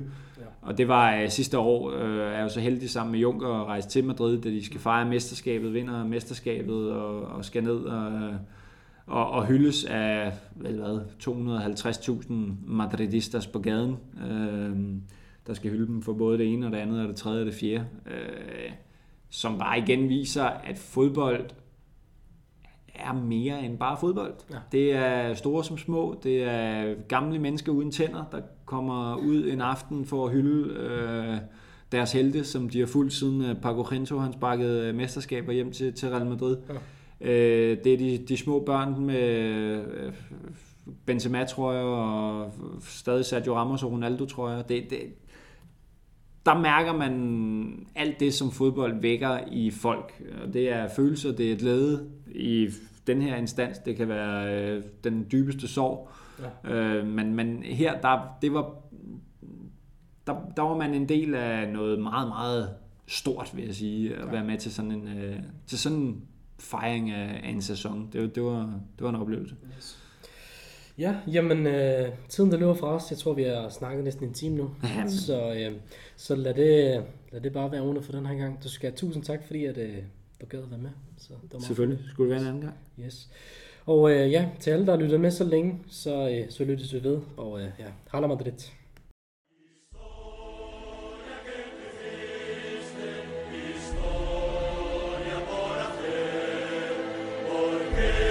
[0.62, 3.48] og det var øh, sidste år, øh, er jeg jo så heldig sammen med Junker
[3.48, 7.76] at rejse til Madrid, da de skal fejre mesterskabet, vinder mesterskabet og, og skal ned
[7.76, 8.30] og,
[9.06, 12.32] og, og hyldes af vel hvad, 250.000
[12.66, 13.96] madridistas på gaden,
[14.30, 14.76] øh,
[15.46, 17.46] der skal hylde dem for både det ene og det andet og det tredje og
[17.46, 17.86] det fjerde.
[18.06, 18.70] Øh,
[19.30, 21.50] som bare igen viser, at fodbold
[22.98, 24.34] er mere end bare fodbold.
[24.50, 24.56] Ja.
[24.72, 29.60] Det er store som små, det er gamle mennesker uden tænder, der kommer ud en
[29.60, 31.36] aften for at hylde øh,
[31.92, 35.92] deres helte, som de har fulgt siden øh, Paco Gento han sparkede mesterskaber hjem til,
[35.92, 36.56] til Real Madrid.
[36.68, 36.74] Ja.
[37.30, 40.12] Øh, det er de, de små børn med øh,
[41.06, 44.68] Benzema, tror jeg, og stadig Sergio Ramos og Ronaldo, tror jeg.
[44.68, 44.98] Det, det,
[46.48, 50.22] der mærker man alt det, som fodbold vækker i folk.
[50.52, 52.68] Det er følelser, det er glæde i
[53.06, 53.78] den her instans.
[53.78, 56.10] Det kan være øh, den dybeste sorg.
[56.64, 56.74] Ja.
[56.74, 58.74] Øh, men, men her, der, det var,
[60.26, 62.74] der, der var man en del af noget meget, meget
[63.06, 64.30] stort, vil jeg sige, at ja.
[64.30, 65.36] være med til sådan en, øh,
[65.66, 66.22] til sådan en
[66.58, 68.08] fejring af, af en sæson.
[68.12, 68.60] Det, det, var,
[68.98, 69.56] det var en oplevelse.
[69.76, 69.97] Yes.
[70.98, 73.10] Ja, jamen, øh, tiden der løber fra os.
[73.10, 74.70] Jeg tror, vi har snakket næsten en time nu.
[75.26, 75.72] Så, øh,
[76.16, 78.62] så lad, det, lad det bare være under for den her gang.
[78.64, 79.96] Du skal have tusind tak, fordi at, øh,
[80.40, 80.90] du gad at være med.
[81.18, 81.98] Så, det var Selvfølgelig.
[81.98, 82.10] Fint.
[82.10, 82.76] Skulle det være en anden gang.
[83.06, 83.28] Yes.
[83.86, 86.94] Og øh, ja, til alle, der har lyttet med så længe, så, øh, så lyttes
[86.94, 87.20] vi ved.
[87.36, 88.52] Og øh, ja, hallo Madrid.
[97.98, 98.27] Yeah.